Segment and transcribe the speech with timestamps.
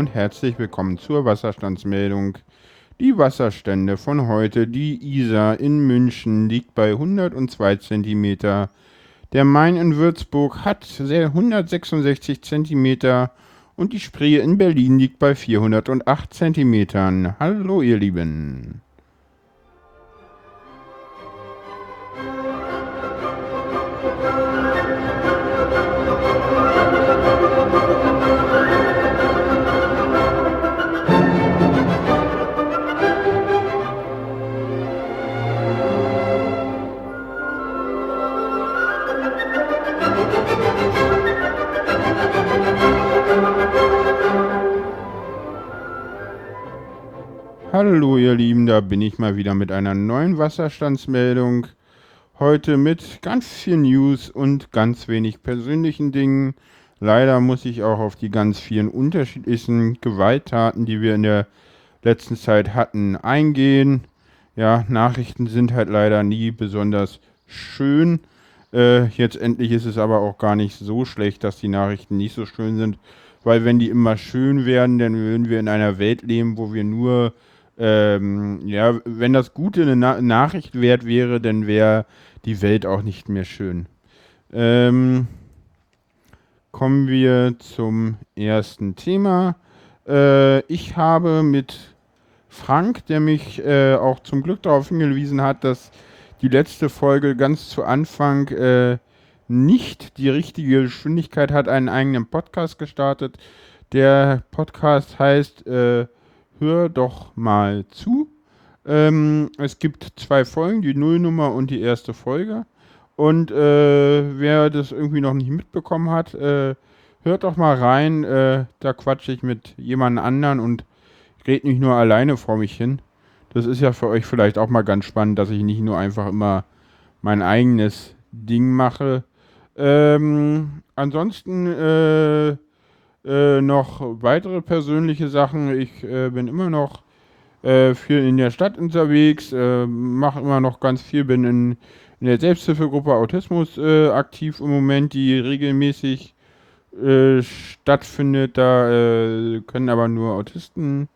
[0.00, 2.38] Und herzlich willkommen zur Wasserstandsmeldung.
[3.00, 8.38] Die Wasserstände von heute, die Isar in München liegt bei 102 cm.
[9.34, 13.28] Der Main in Würzburg hat 166 cm
[13.76, 17.36] und die Spree in Berlin liegt bei 408 cm.
[17.38, 18.80] Hallo ihr Lieben.
[47.82, 51.66] Hallo ihr Lieben, da bin ich mal wieder mit einer neuen Wasserstandsmeldung.
[52.38, 56.52] Heute mit ganz viel News und ganz wenig persönlichen Dingen.
[56.98, 61.46] Leider muss ich auch auf die ganz vielen unterschiedlichen Gewalttaten, die wir in der
[62.02, 64.04] letzten Zeit hatten, eingehen.
[64.56, 68.20] Ja, Nachrichten sind halt leider nie besonders schön.
[68.74, 72.34] Äh, jetzt endlich ist es aber auch gar nicht so schlecht, dass die Nachrichten nicht
[72.34, 72.98] so schön sind,
[73.42, 76.84] weil wenn die immer schön wären, dann würden wir in einer Welt leben, wo wir
[76.84, 77.32] nur
[77.80, 82.04] ähm, ja, wenn das Gute eine Na Nachricht wert wäre, dann wäre
[82.44, 83.86] die Welt auch nicht mehr schön.
[84.52, 85.28] Ähm,
[86.72, 89.56] kommen wir zum ersten Thema.
[90.06, 91.94] Äh, ich habe mit
[92.50, 95.90] Frank, der mich äh, auch zum Glück darauf hingewiesen hat, dass
[96.42, 98.98] die letzte Folge ganz zu Anfang äh,
[99.48, 103.38] nicht die richtige Geschwindigkeit hat, einen eigenen Podcast gestartet.
[103.92, 106.06] Der Podcast heißt äh,
[106.60, 108.28] hör doch mal zu.
[108.86, 112.66] Ähm, es gibt zwei Folgen, die Nullnummer und die erste Folge.
[113.16, 116.74] Und äh, wer das irgendwie noch nicht mitbekommen hat, äh,
[117.22, 118.24] hört doch mal rein.
[118.24, 120.84] Äh, da quatsche ich mit jemand anderen und
[121.46, 123.02] rede nicht nur alleine vor mich hin.
[123.52, 126.28] Das ist ja für euch vielleicht auch mal ganz spannend, dass ich nicht nur einfach
[126.28, 126.64] immer
[127.20, 129.24] mein eigenes Ding mache.
[129.76, 131.66] Ähm, ansonsten
[133.24, 135.78] äh, noch weitere persönliche Sachen.
[135.78, 137.02] Ich äh, bin immer noch
[137.62, 141.76] äh, viel in der Stadt unterwegs, äh, mache immer noch ganz viel, bin in,
[142.20, 146.34] in der Selbsthilfegruppe Autismus äh, aktiv im Moment, die regelmäßig
[146.92, 148.58] stattfindet.
[148.58, 148.88] Da
[149.68, 151.08] können aber nur Autisten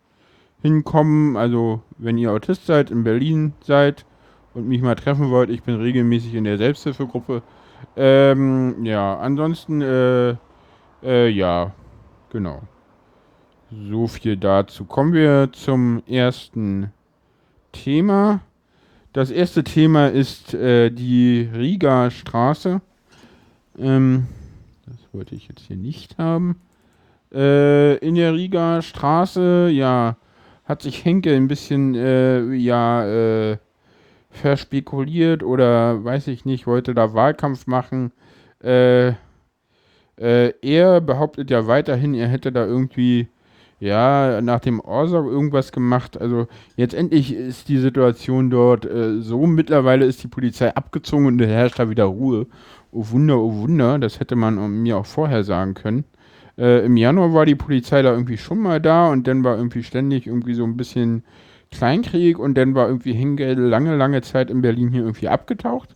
[0.61, 1.35] hinkommen.
[1.35, 4.05] Also wenn ihr Autist seid, in Berlin seid
[4.53, 7.43] und mich mal treffen wollt, ich bin regelmäßig in der Selbsthilfegruppe.
[7.97, 9.81] Ähm, ja, ansonsten,
[11.01, 11.73] ja,
[12.35, 12.63] Genau.
[13.71, 14.83] So viel dazu.
[14.83, 16.91] Kommen wir zum ersten
[17.71, 18.41] Thema.
[19.13, 22.81] Das erste Thema ist äh, die Riga Straße.
[23.79, 24.27] Ähm,
[24.85, 26.59] das wollte ich jetzt hier nicht haben.
[27.33, 30.17] Äh, in der Riga Straße, ja,
[30.65, 33.05] hat sich Henke ein bisschen, äh, ja,
[33.51, 33.57] äh,
[34.29, 38.11] verspekuliert oder weiß ich nicht, wollte da Wahlkampf machen.
[38.59, 39.13] Äh,
[40.17, 43.27] äh, er behauptet ja weiterhin, er hätte da irgendwie,
[43.79, 46.19] ja, nach dem Orsorg irgendwas gemacht.
[46.19, 49.45] Also jetzt endlich ist die Situation dort äh, so.
[49.47, 52.47] Mittlerweile ist die Polizei abgezogen und herrscht da wieder Ruhe.
[52.91, 56.05] Oh Wunder, oh Wunder, das hätte man mir auch vorher sagen können.
[56.57, 59.83] Äh, Im Januar war die Polizei da irgendwie schon mal da und dann war irgendwie
[59.83, 61.23] ständig irgendwie so ein bisschen
[61.71, 65.95] Kleinkrieg und dann war irgendwie Hengel lange, lange Zeit in Berlin hier irgendwie abgetaucht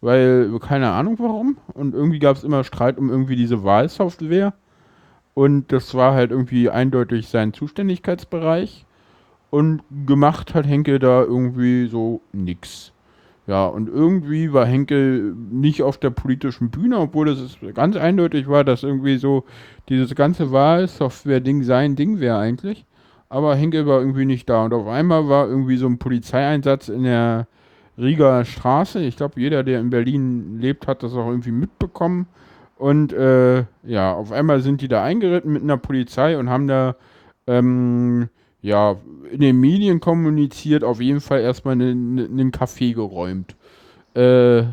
[0.00, 1.56] weil keine Ahnung warum.
[1.74, 4.54] Und irgendwie gab es immer Streit um irgendwie diese Wahlsoftware.
[5.34, 8.86] Und das war halt irgendwie eindeutig sein Zuständigkeitsbereich.
[9.50, 12.92] Und gemacht hat Henkel da irgendwie so nix.
[13.46, 18.64] Ja, und irgendwie war Henkel nicht auf der politischen Bühne, obwohl es ganz eindeutig war,
[18.64, 19.44] dass irgendwie so
[19.88, 22.84] dieses ganze Wahlsoftware-Ding sein Ding wäre eigentlich.
[23.28, 24.64] Aber Henkel war irgendwie nicht da.
[24.64, 27.46] Und auf einmal war irgendwie so ein Polizeieinsatz in der
[27.98, 29.00] Rieger Straße.
[29.00, 32.26] Ich glaube, jeder, der in Berlin lebt, hat das auch irgendwie mitbekommen.
[32.76, 36.96] Und äh, ja, auf einmal sind die da eingeritten mit einer Polizei und haben da
[37.46, 38.28] ähm,
[38.60, 38.96] ja
[39.30, 43.56] in den Medien kommuniziert, auf jeden Fall erstmal einen, einen Café geräumt.
[44.14, 44.64] Äh,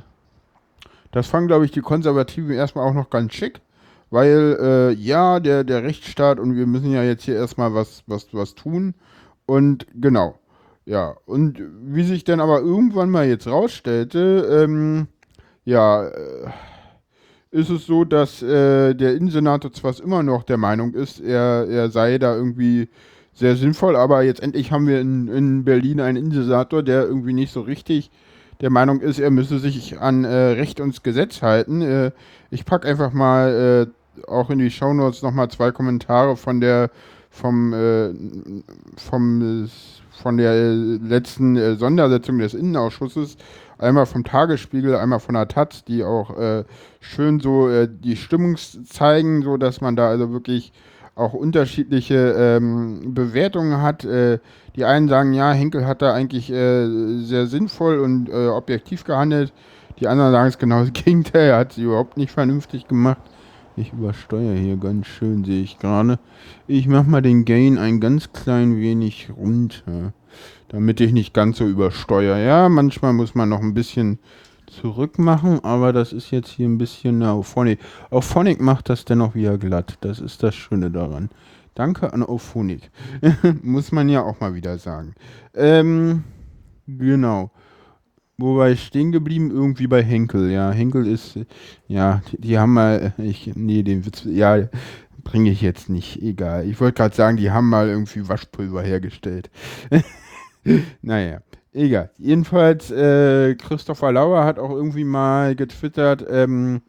[1.12, 3.62] das fanden, glaube ich, die Konservativen erstmal auch noch ganz schick,
[4.10, 8.28] weil äh, ja, der, der Rechtsstaat und wir müssen ja jetzt hier erstmal was, was,
[8.34, 8.96] was tun.
[9.46, 10.40] Und genau.
[10.86, 15.08] Ja, und wie sich dann aber irgendwann mal jetzt rausstellte, ähm,
[15.64, 16.50] ja, äh,
[17.52, 21.90] ist es so, dass äh, der Innensenator zwar immer noch der Meinung ist, er, er
[21.90, 22.90] sei da irgendwie
[23.34, 27.54] sehr sinnvoll, aber jetzt endlich haben wir in, in Berlin einen Innensenator, der irgendwie nicht
[27.54, 28.12] so richtig
[28.60, 31.82] der Meinung ist, er müsse sich an äh, Recht und Gesetz halten.
[31.82, 32.12] Äh,
[32.50, 33.88] ich packe einfach mal
[34.18, 36.92] äh, auch in die Shownotes nochmal zwei Kommentare von der
[37.30, 37.74] vom,
[38.96, 39.68] vom
[40.22, 43.38] von der letzten äh, Sondersetzung des Innenausschusses,
[43.78, 46.64] einmal vom Tagesspiegel, einmal von der Taz, die auch äh,
[47.00, 50.72] schön so äh, die Stimmung zeigen, so dass man da also wirklich
[51.16, 54.04] auch unterschiedliche ähm, Bewertungen hat.
[54.06, 54.40] Äh,
[54.76, 56.88] die einen sagen, ja, Henkel hat da eigentlich äh,
[57.20, 59.54] sehr sinnvoll und äh, objektiv gehandelt.
[60.00, 63.22] Die anderen sagen es genau das Gegenteil, er hat sie überhaupt nicht vernünftig gemacht.
[63.76, 66.20] Ich übersteuere hier ganz schön, sehe ich gerade.
[66.68, 70.14] Ich mache mal den Gain ein ganz klein wenig runter,
[70.70, 72.44] damit ich nicht ganz so übersteuere.
[72.44, 74.20] Ja, manchmal muss man noch ein bisschen
[74.68, 77.80] zurück machen, aber das ist jetzt hier ein bisschen Auphonic.
[78.12, 79.98] Auphonic macht das dennoch wieder glatt.
[80.02, 81.30] Das ist das Schöne daran.
[81.74, 82.92] Danke an Auphonic.
[83.64, 85.16] muss man ja auch mal wieder sagen.
[85.56, 86.24] Ähm,
[86.86, 87.50] genau.
[88.44, 89.52] Wo war ich stehen geblieben?
[89.52, 90.52] Irgendwie bei Henkel.
[90.52, 91.40] Ja, Henkel ist,
[91.88, 94.68] ja, die, die haben mal, ich, nee, den Witz, ja,
[95.24, 96.22] bringe ich jetzt nicht.
[96.22, 96.68] Egal.
[96.68, 99.50] Ich wollte gerade sagen, die haben mal irgendwie Waschpulver hergestellt.
[101.02, 101.40] naja,
[101.72, 102.12] egal.
[102.18, 106.82] Jedenfalls, äh, Christopher Lauer hat auch irgendwie mal getwittert, ähm,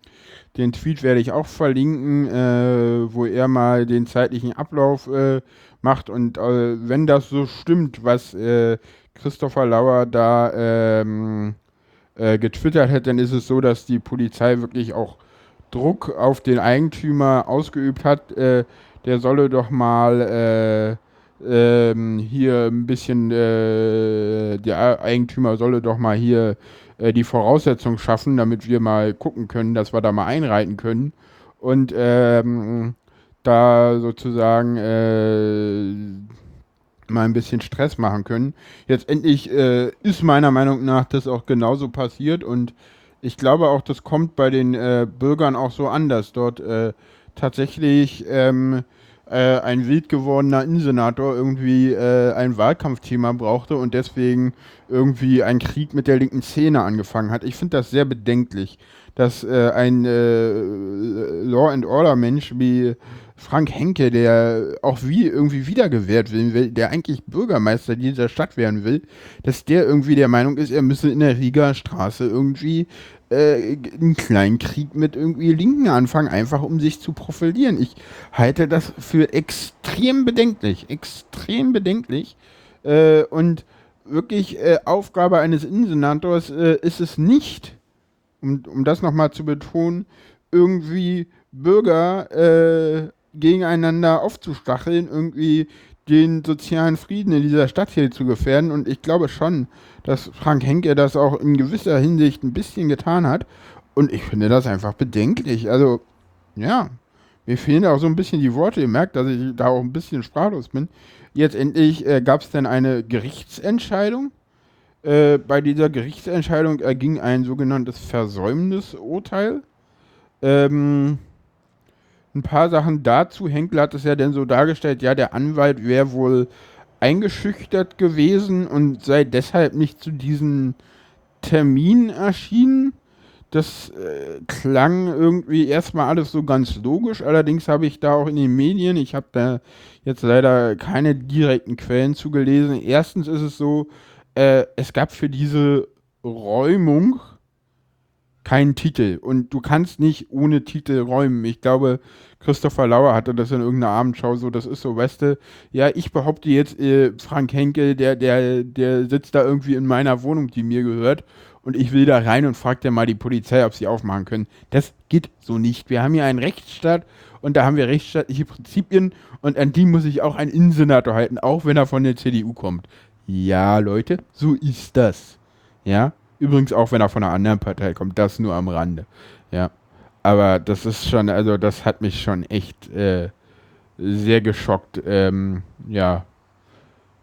[0.56, 5.40] den Tweet werde ich auch verlinken, äh, wo er mal den zeitlichen Ablauf äh,
[5.82, 6.10] macht.
[6.10, 8.78] Und äh, wenn das so stimmt, was äh,
[9.14, 11.54] Christopher Lauer da ähm,
[12.16, 15.16] äh, getwittert hat, dann ist es so, dass die Polizei wirklich auch
[15.70, 18.32] Druck auf den Eigentümer ausgeübt hat.
[18.32, 18.64] Äh,
[19.04, 20.96] der solle doch mal äh,
[21.46, 26.56] ähm, hier ein bisschen, äh, der Eigentümer solle doch mal hier
[26.98, 31.12] äh, die Voraussetzungen schaffen, damit wir mal gucken können, dass wir da mal einreiten können.
[31.58, 32.94] Und ähm,
[33.42, 35.94] da sozusagen äh,
[37.10, 38.54] mal ein bisschen Stress machen können.
[38.86, 42.74] Jetzt endlich äh, ist meiner Meinung nach das auch genauso passiert und
[43.24, 46.92] ich glaube auch, das kommt bei den äh, Bürgern auch so an, dass dort äh,
[47.34, 48.84] tatsächlich ähm,
[49.26, 54.52] äh, ein wild gewordener Innensenator irgendwie äh, ein Wahlkampfthema brauchte und deswegen
[54.90, 57.44] irgendwie ein Krieg mit der linken Szene angefangen hat.
[57.44, 58.78] Ich finde das sehr bedenklich,
[59.14, 62.94] dass äh, ein Law and Order Mensch wie
[63.36, 69.02] Frank Henke, der auch wie irgendwie wiedergewählt will, der eigentlich Bürgermeister dieser Stadt werden will,
[69.42, 72.86] dass der irgendwie der Meinung ist, er müsse in der Rieger Straße irgendwie
[73.30, 77.80] äh, einen kleinen Krieg mit irgendwie Linken anfangen, einfach um sich zu profilieren.
[77.82, 77.96] Ich
[78.32, 82.36] halte das für extrem bedenklich, extrem bedenklich.
[82.84, 83.64] Äh, und
[84.04, 87.76] wirklich äh, Aufgabe eines Innensenators äh, ist es nicht,
[88.40, 90.06] um, um das nochmal zu betonen,
[90.52, 95.68] irgendwie Bürger äh, gegeneinander aufzustacheln, irgendwie
[96.08, 98.70] den sozialen Frieden in dieser Stadt hier zu gefährden.
[98.70, 99.68] Und ich glaube schon,
[100.02, 103.46] dass Frank Henke das auch in gewisser Hinsicht ein bisschen getan hat.
[103.94, 105.70] Und ich finde das einfach bedenklich.
[105.70, 106.00] Also,
[106.56, 106.90] ja,
[107.46, 108.80] mir fehlen auch so ein bisschen die Worte.
[108.80, 110.88] Ihr merkt, dass ich da auch ein bisschen sprachlos bin.
[111.32, 114.30] Jetzt endlich äh, gab es dann eine Gerichtsentscheidung.
[115.02, 119.62] Äh, bei dieser Gerichtsentscheidung erging ein sogenanntes Versäumnisurteil.
[120.42, 121.18] Ähm,
[122.34, 123.48] ein paar Sachen dazu.
[123.48, 126.48] Henkel hat es ja dann so dargestellt, ja, der Anwalt wäre wohl
[127.00, 130.74] eingeschüchtert gewesen und sei deshalb nicht zu diesem
[131.42, 132.94] Termin erschienen.
[133.50, 137.22] Das äh, klang irgendwie erstmal alles so ganz logisch.
[137.22, 139.60] Allerdings habe ich da auch in den Medien, ich habe da
[140.02, 142.82] jetzt leider keine direkten Quellen zugelesen.
[142.82, 143.86] Erstens ist es so,
[144.34, 145.86] äh, es gab für diese
[146.24, 147.20] Räumung
[148.44, 149.18] keinen Titel.
[149.20, 151.44] Und du kannst nicht ohne Titel räumen.
[151.44, 152.00] Ich glaube,
[152.38, 155.38] Christopher Lauer hatte das in irgendeiner Abendschau so, das ist so, weißt du,
[155.72, 160.22] ja, ich behaupte jetzt, äh, Frank Henkel, der, der, der sitzt da irgendwie in meiner
[160.22, 161.24] Wohnung, die mir gehört,
[161.62, 164.46] und ich will da rein und fragt dann mal die Polizei, ob sie aufmachen können.
[164.68, 165.88] Das geht so nicht.
[165.88, 167.06] Wir haben hier einen Rechtsstaat
[167.40, 171.38] und da haben wir rechtsstaatliche Prinzipien und an die muss ich auch ein Innensenator halten,
[171.38, 172.86] auch wenn er von der CDU kommt.
[173.26, 175.38] Ja, Leute, so ist das.
[175.84, 179.06] Ja, Übrigens auch, wenn er von einer anderen Partei kommt, das nur am Rande.
[179.50, 179.70] Ja.
[180.22, 183.28] Aber das ist schon, also das hat mich schon echt äh,
[183.98, 185.02] sehr geschockt.
[185.06, 186.24] Ähm, ja.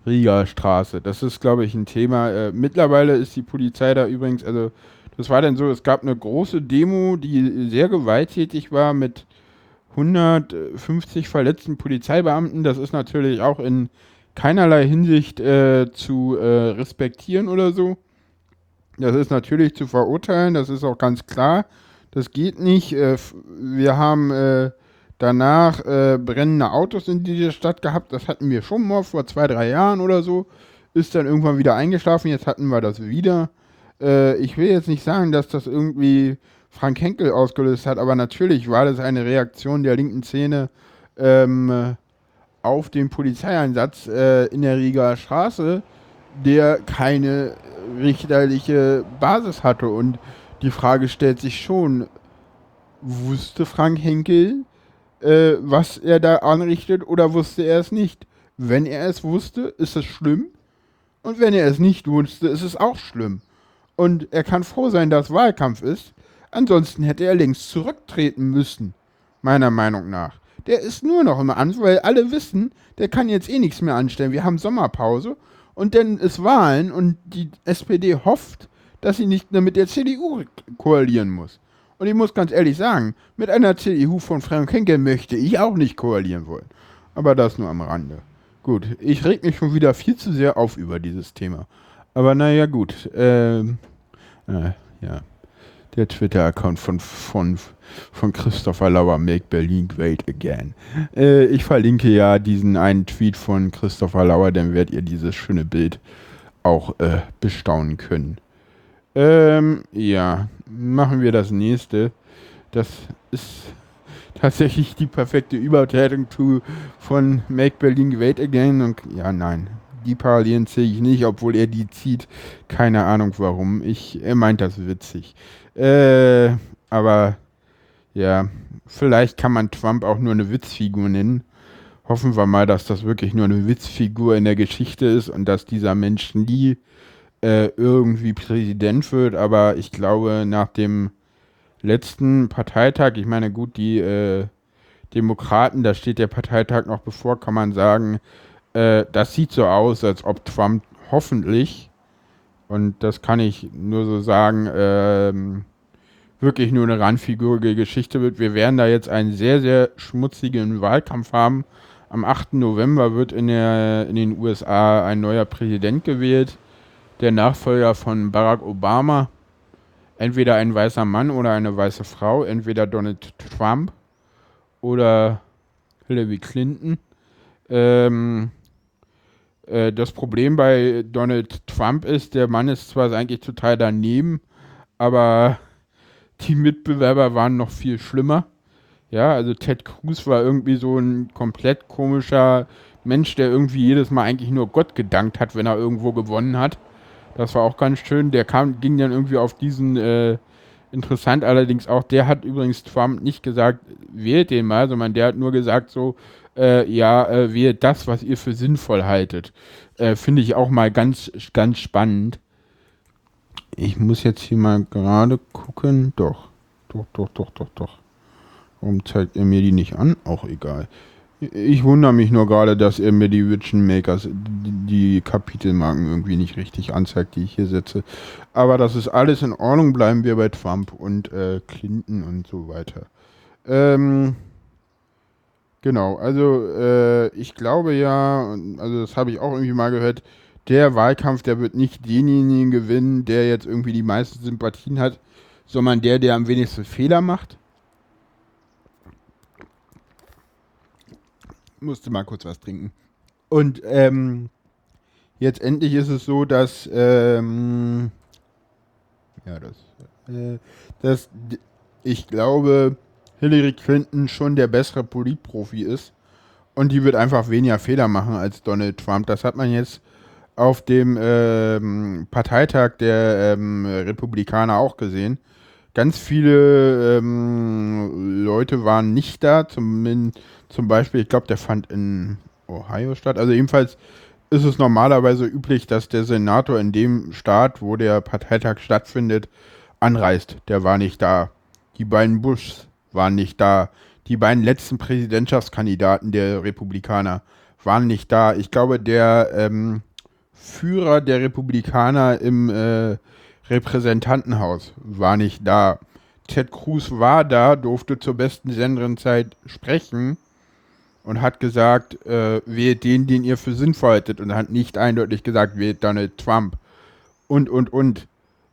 [0.06, 1.01] Rieger Straße.
[1.01, 2.30] Das ist, glaube ich, ein Thema.
[2.30, 4.72] Äh, mittlerweile ist die Polizei da übrigens, also
[5.18, 9.25] das war dann so, es gab eine große Demo, die sehr gewalttätig war mit
[9.91, 12.63] 150 verletzten Polizeibeamten.
[12.63, 13.89] Das ist natürlich auch in
[14.36, 17.98] keinerlei Hinsicht äh, zu äh, respektieren oder so.
[19.01, 21.65] Das ist natürlich zu verurteilen, das ist auch ganz klar.
[22.12, 22.93] Das geht nicht.
[22.93, 23.17] Äh,
[23.58, 24.72] wir haben äh,
[25.17, 28.13] danach äh, brennende Autos in dieser Stadt gehabt.
[28.13, 30.46] Das hatten wir schon mal vor zwei, drei Jahren oder so.
[30.93, 32.27] Ist dann irgendwann wieder eingeschlafen.
[32.27, 33.50] Jetzt hatten wir das wieder.
[34.00, 36.38] ich will jetzt nicht sagen, dass das irgendwie
[36.70, 40.70] Frank Henkel ausgelöst hat, aber natürlich war das eine Reaktion der linken Szene
[41.17, 41.96] ähm,
[42.63, 45.84] auf den Polizeieinsatz in der Rieger Straße,
[46.43, 47.55] der keine
[47.98, 49.88] richterliche Basis hatte.
[49.88, 50.19] Und
[50.62, 52.07] die Frage stellt sich schon,
[53.01, 54.65] wusste Frank Henkel,
[55.21, 58.27] äh, was er da anrichtet oder wusste er es nicht?
[58.57, 60.48] Wenn er es wusste, ist es schlimm.
[61.24, 63.41] Und wenn er es nicht wusste, ist es auch schlimm.
[63.95, 66.13] Und er kann froh sein, dass Wahlkampf ist.
[66.50, 68.93] Ansonsten hätte er längst zurücktreten müssen.
[69.41, 70.39] Meiner Meinung nach.
[70.67, 73.95] Der ist nur noch im Amt, weil alle wissen, der kann jetzt eh nichts mehr
[73.95, 74.31] anstellen.
[74.31, 75.38] Wir haben Sommerpause
[75.81, 78.69] und dann ist Wahlen und die SPD hofft,
[79.01, 80.43] dass sie nicht mehr mit der CDU
[80.77, 81.59] koalieren muss.
[81.97, 85.75] Und ich muss ganz ehrlich sagen, mit einer CDU von Frank Henkel möchte ich auch
[85.75, 86.67] nicht koalieren wollen.
[87.15, 88.19] Aber das nur am Rande.
[88.61, 91.65] Gut, ich reg mich schon wieder viel zu sehr auf über dieses Thema.
[92.13, 93.09] Aber naja, gut.
[93.15, 93.79] Ähm,
[94.47, 95.21] äh, ja.
[95.95, 97.57] Der Twitter-Account von, von,
[98.12, 100.74] von Christopher Lauer, Make Berlin Great Again.
[101.15, 105.65] Äh, ich verlinke ja diesen einen Tweet von Christopher Lauer, dann werdet ihr dieses schöne
[105.65, 106.00] Bild
[106.63, 108.38] auch äh, bestaunen können.
[109.15, 112.12] Ähm, ja, machen wir das nächste.
[112.71, 112.88] Das
[113.31, 113.74] ist
[114.36, 116.62] tatsächlich die perfekte Übertretung zu,
[117.00, 118.81] von Make Berlin Great Again.
[118.81, 119.69] Und ja, nein,
[120.05, 122.27] die Parallelen sehe ich nicht, obwohl er die zieht.
[122.67, 123.83] Keine Ahnung warum.
[123.83, 125.36] Ich, er meint das witzig.
[125.75, 126.51] Äh,
[126.89, 127.38] aber
[128.13, 128.48] ja,
[128.88, 131.44] vielleicht kann man Trump auch nur eine Witzfigur nennen.
[132.08, 135.65] Hoffen wir mal, dass das wirklich nur eine Witzfigur in der Geschichte ist und dass
[135.65, 136.77] dieser Mensch nie
[137.41, 139.36] äh, irgendwie Präsident wird.
[139.36, 141.12] Aber ich glaube, nach dem
[141.82, 144.48] letzten Parteitag, ich meine, gut, die äh,
[145.13, 148.20] Demokraten, da steht der Parteitag noch bevor, kann man sagen,
[148.74, 151.89] äh, das sieht so aus, als ob Trump hoffentlich,
[152.68, 155.65] und das kann ich nur so sagen, ähm,
[156.41, 158.39] wirklich nur eine randfigurige Geschichte wird.
[158.39, 161.65] Wir werden da jetzt einen sehr, sehr schmutzigen Wahlkampf haben.
[162.10, 162.53] Am 8.
[162.53, 166.57] November wird in, der, in den USA ein neuer Präsident gewählt,
[167.21, 169.29] der Nachfolger von Barack Obama
[170.21, 173.91] entweder ein weißer Mann oder eine weiße Frau, entweder Donald Trump
[174.79, 175.41] oder
[176.07, 177.00] Hillary Clinton.
[177.69, 178.51] Ähm,
[179.65, 184.41] äh, das Problem bei Donald Trump ist, der Mann ist zwar eigentlich total daneben,
[185.00, 185.57] aber
[186.48, 188.48] die Mitbewerber waren noch viel schlimmer.
[189.10, 192.67] Ja, also Ted Cruz war irgendwie so ein komplett komischer
[193.03, 196.77] Mensch, der irgendwie jedes Mal eigentlich nur Gott gedankt hat, wenn er irgendwo gewonnen hat.
[197.36, 198.31] Das war auch ganz schön.
[198.31, 200.38] Der kam, ging dann irgendwie auf diesen, äh,
[200.91, 203.79] interessant allerdings auch, der hat übrigens Trump nicht gesagt,
[204.12, 206.15] wählt den mal, sondern der hat nur gesagt so,
[206.57, 209.53] äh, ja, äh, wählt das, was ihr für sinnvoll haltet.
[209.98, 212.39] Äh, Finde ich auch mal ganz, ganz spannend.
[213.75, 216.13] Ich muss jetzt hier mal gerade gucken.
[216.16, 216.50] Doch,
[216.90, 218.00] doch, doch, doch, doch, doch.
[218.82, 220.18] Warum zeigt er mir die nicht an?
[220.25, 220.88] Auch egal.
[221.40, 226.56] Ich wundere mich nur gerade, dass er mir die Vision Makers, die Kapitelmarken irgendwie nicht
[226.56, 228.04] richtig anzeigt, die ich hier setze.
[228.54, 229.94] Aber das ist alles in Ordnung.
[229.94, 233.08] Bleiben wir bei Trump und äh, Clinton und so weiter.
[233.66, 234.36] Ähm,
[235.82, 240.22] genau, also äh, ich glaube ja, also das habe ich auch irgendwie mal gehört,
[240.72, 245.20] der Wahlkampf, der wird nicht denjenigen gewinnen, der jetzt irgendwie die meisten Sympathien hat,
[245.66, 247.58] sondern der, der am wenigsten Fehler macht.
[251.82, 252.94] musste mal kurz was trinken.
[253.50, 254.50] Und ähm,
[255.40, 258.12] jetzt endlich ist es so, dass ähm,
[259.46, 260.60] ja, das, äh,
[261.01, 261.30] dass
[262.04, 262.96] ich glaube,
[263.40, 266.13] Hillary Clinton schon der bessere Politprofi ist
[266.75, 269.25] und die wird einfach weniger Fehler machen als Donald Trump.
[269.25, 270.01] Das hat man jetzt
[270.55, 275.39] auf dem ähm, Parteitag der ähm, Republikaner auch gesehen.
[275.93, 280.39] Ganz viele ähm, Leute waren nicht da, zumindest
[280.70, 283.38] zum Beispiel, ich glaube, der fand in Ohio statt.
[283.38, 283.98] Also jedenfalls
[284.50, 289.50] ist es normalerweise üblich, dass der Senator in dem Staat, wo der Parteitag stattfindet,
[290.00, 290.58] anreist.
[290.67, 291.51] Der war nicht da.
[291.98, 293.89] Die beiden Bushs waren nicht da.
[294.27, 297.41] Die beiden letzten Präsidentschaftskandidaten der Republikaner
[297.84, 298.53] waren nicht da.
[298.53, 300.01] Ich glaube, der ähm,
[300.62, 303.18] Führer der Republikaner im äh,
[303.70, 306.00] Repräsentantenhaus war nicht da.
[306.48, 310.38] Ted Cruz war da, durfte zur besten Senderenzeit sprechen
[311.24, 315.44] und hat gesagt, äh, wählt den, den ihr für sinnvoll haltet und hat nicht eindeutig
[315.44, 316.77] gesagt, wählt Donald Trump.
[317.48, 318.27] Und, und, und.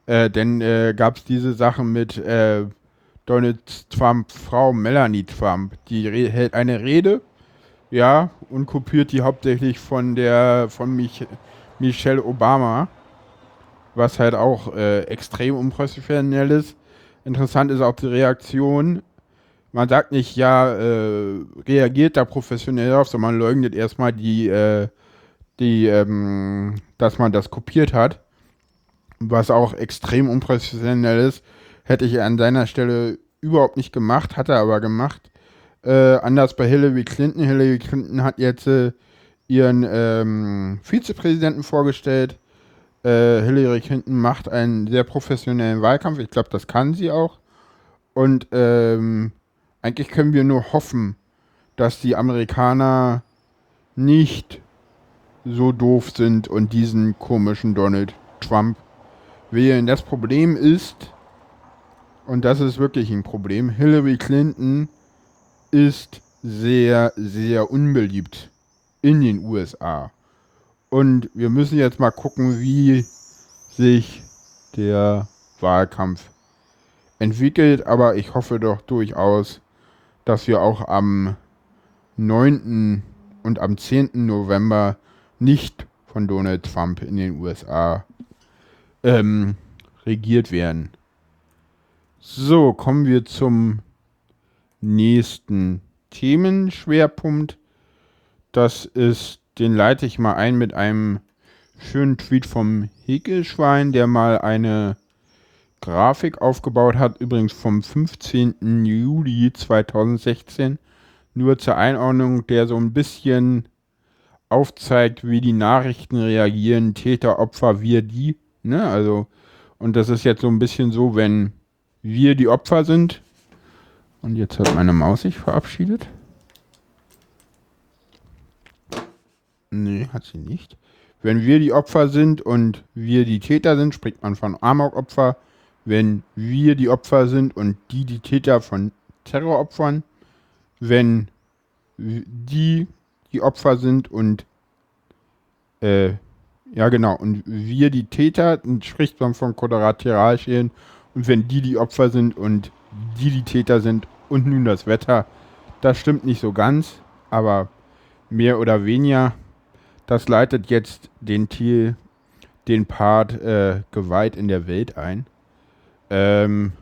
[0.06, 2.64] Äh, dann äh, gab es diese Sachen mit äh,
[3.26, 5.74] Donald Trump Frau Melanie Trump.
[5.88, 7.20] Die hält eine Rede,
[7.90, 11.26] ja, und kopiert die hauptsächlich von der, von Mich
[11.78, 12.88] Michelle Obama,
[13.94, 16.76] was halt auch äh, extrem unprofessionell ist.
[17.24, 19.02] interessant ist auch die Reaktion.
[19.72, 24.88] Man sagt nicht, ja, äh, reagiert da professionell auf, sondern man leugnet erstmal die, äh,
[25.60, 28.20] die, ähm, dass man das kopiert hat.
[29.20, 31.42] Was auch extrem unprofessionell ist.
[31.84, 35.30] Hätte ich an seiner Stelle überhaupt nicht gemacht, hat er aber gemacht.
[35.82, 37.44] Äh, anders bei Hillary Clinton.
[37.44, 38.92] Hillary Clinton hat jetzt äh,
[39.48, 42.38] ihren ähm, Vizepräsidenten vorgestellt.
[43.02, 46.18] Äh, Hillary Clinton macht einen sehr professionellen Wahlkampf.
[46.18, 47.38] Ich glaube, das kann sie auch.
[48.14, 49.32] Und ähm,
[49.82, 51.16] eigentlich können wir nur hoffen,
[51.76, 53.22] dass die Amerikaner
[53.96, 54.60] nicht
[55.44, 58.76] so doof sind und diesen komischen Donald Trump
[59.50, 59.86] wählen.
[59.86, 61.12] Das Problem ist,
[62.26, 64.88] und das ist wirklich ein Problem, Hillary Clinton
[65.70, 68.50] ist sehr, sehr unbeliebt
[69.02, 70.10] in den USA.
[70.90, 73.04] Und wir müssen jetzt mal gucken, wie
[73.70, 74.22] sich
[74.76, 75.28] der
[75.60, 76.30] Wahlkampf
[77.18, 77.86] entwickelt.
[77.86, 79.60] Aber ich hoffe doch durchaus,
[80.24, 81.36] dass wir auch am
[82.16, 83.02] 9.
[83.42, 84.10] und am 10.
[84.14, 84.96] November
[85.38, 88.04] nicht von Donald Trump in den USA
[89.02, 89.56] ähm,
[90.04, 90.90] regiert werden.
[92.18, 93.80] So, kommen wir zum
[94.80, 97.58] nächsten Themenschwerpunkt.
[98.58, 101.20] Das ist, den leite ich mal ein mit einem
[101.78, 104.96] schönen Tweet vom Hegelschwein, der mal eine
[105.80, 108.84] Grafik aufgebaut hat, übrigens vom 15.
[108.84, 110.80] Juli 2016.
[111.34, 113.68] Nur zur Einordnung, der so ein bisschen
[114.48, 118.38] aufzeigt, wie die Nachrichten reagieren, Täter, Opfer, wir, die.
[118.64, 118.82] Ne?
[118.82, 119.28] Also,
[119.78, 121.52] und das ist jetzt so ein bisschen so, wenn
[122.02, 123.22] wir die Opfer sind.
[124.20, 126.08] Und jetzt hat meine Maus sich verabschiedet.
[129.84, 130.76] Nee, hat sie nicht.
[131.22, 135.36] Wenn wir die Opfer sind und wir die Täter sind, spricht man von Amok-Opfer.
[135.84, 138.92] Wenn wir die Opfer sind und die die Täter von
[139.24, 140.02] Terroropfern.
[140.80, 141.28] Wenn
[141.96, 142.86] die
[143.32, 144.44] die Opfer sind und
[145.80, 146.12] äh,
[146.72, 150.70] ja genau, und wir die Täter, dann spricht man von Kollateralschäden
[151.14, 152.70] und wenn die die Opfer sind und
[153.18, 155.26] die die Täter sind und nun das Wetter,
[155.80, 157.68] das stimmt nicht so ganz, aber
[158.30, 159.34] mehr oder weniger.
[160.08, 161.94] Das leitet jetzt den Thiel,
[162.66, 165.26] den Part äh, geweiht in der Welt ein.
[166.08, 166.72] Ähm,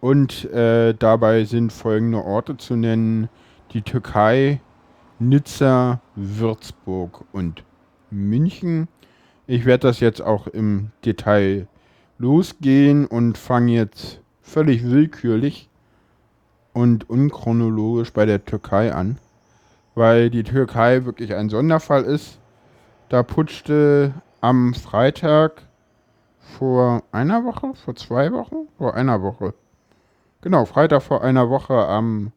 [0.00, 3.28] und äh, dabei sind folgende Orte zu nennen:
[3.72, 4.60] die Türkei,
[5.18, 7.64] Nizza, Würzburg und
[8.12, 8.86] München.
[9.48, 11.66] Ich werde das jetzt auch im Detail
[12.18, 15.68] losgehen und fange jetzt völlig willkürlich
[16.74, 19.18] und unchronologisch bei der Türkei an,
[19.94, 22.38] weil die Türkei wirklich ein Sonderfall ist.
[23.08, 25.62] Da putschte am Freitag
[26.38, 29.54] vor einer Woche, vor zwei Wochen, vor einer Woche.
[30.40, 32.32] Genau, Freitag vor einer Woche am,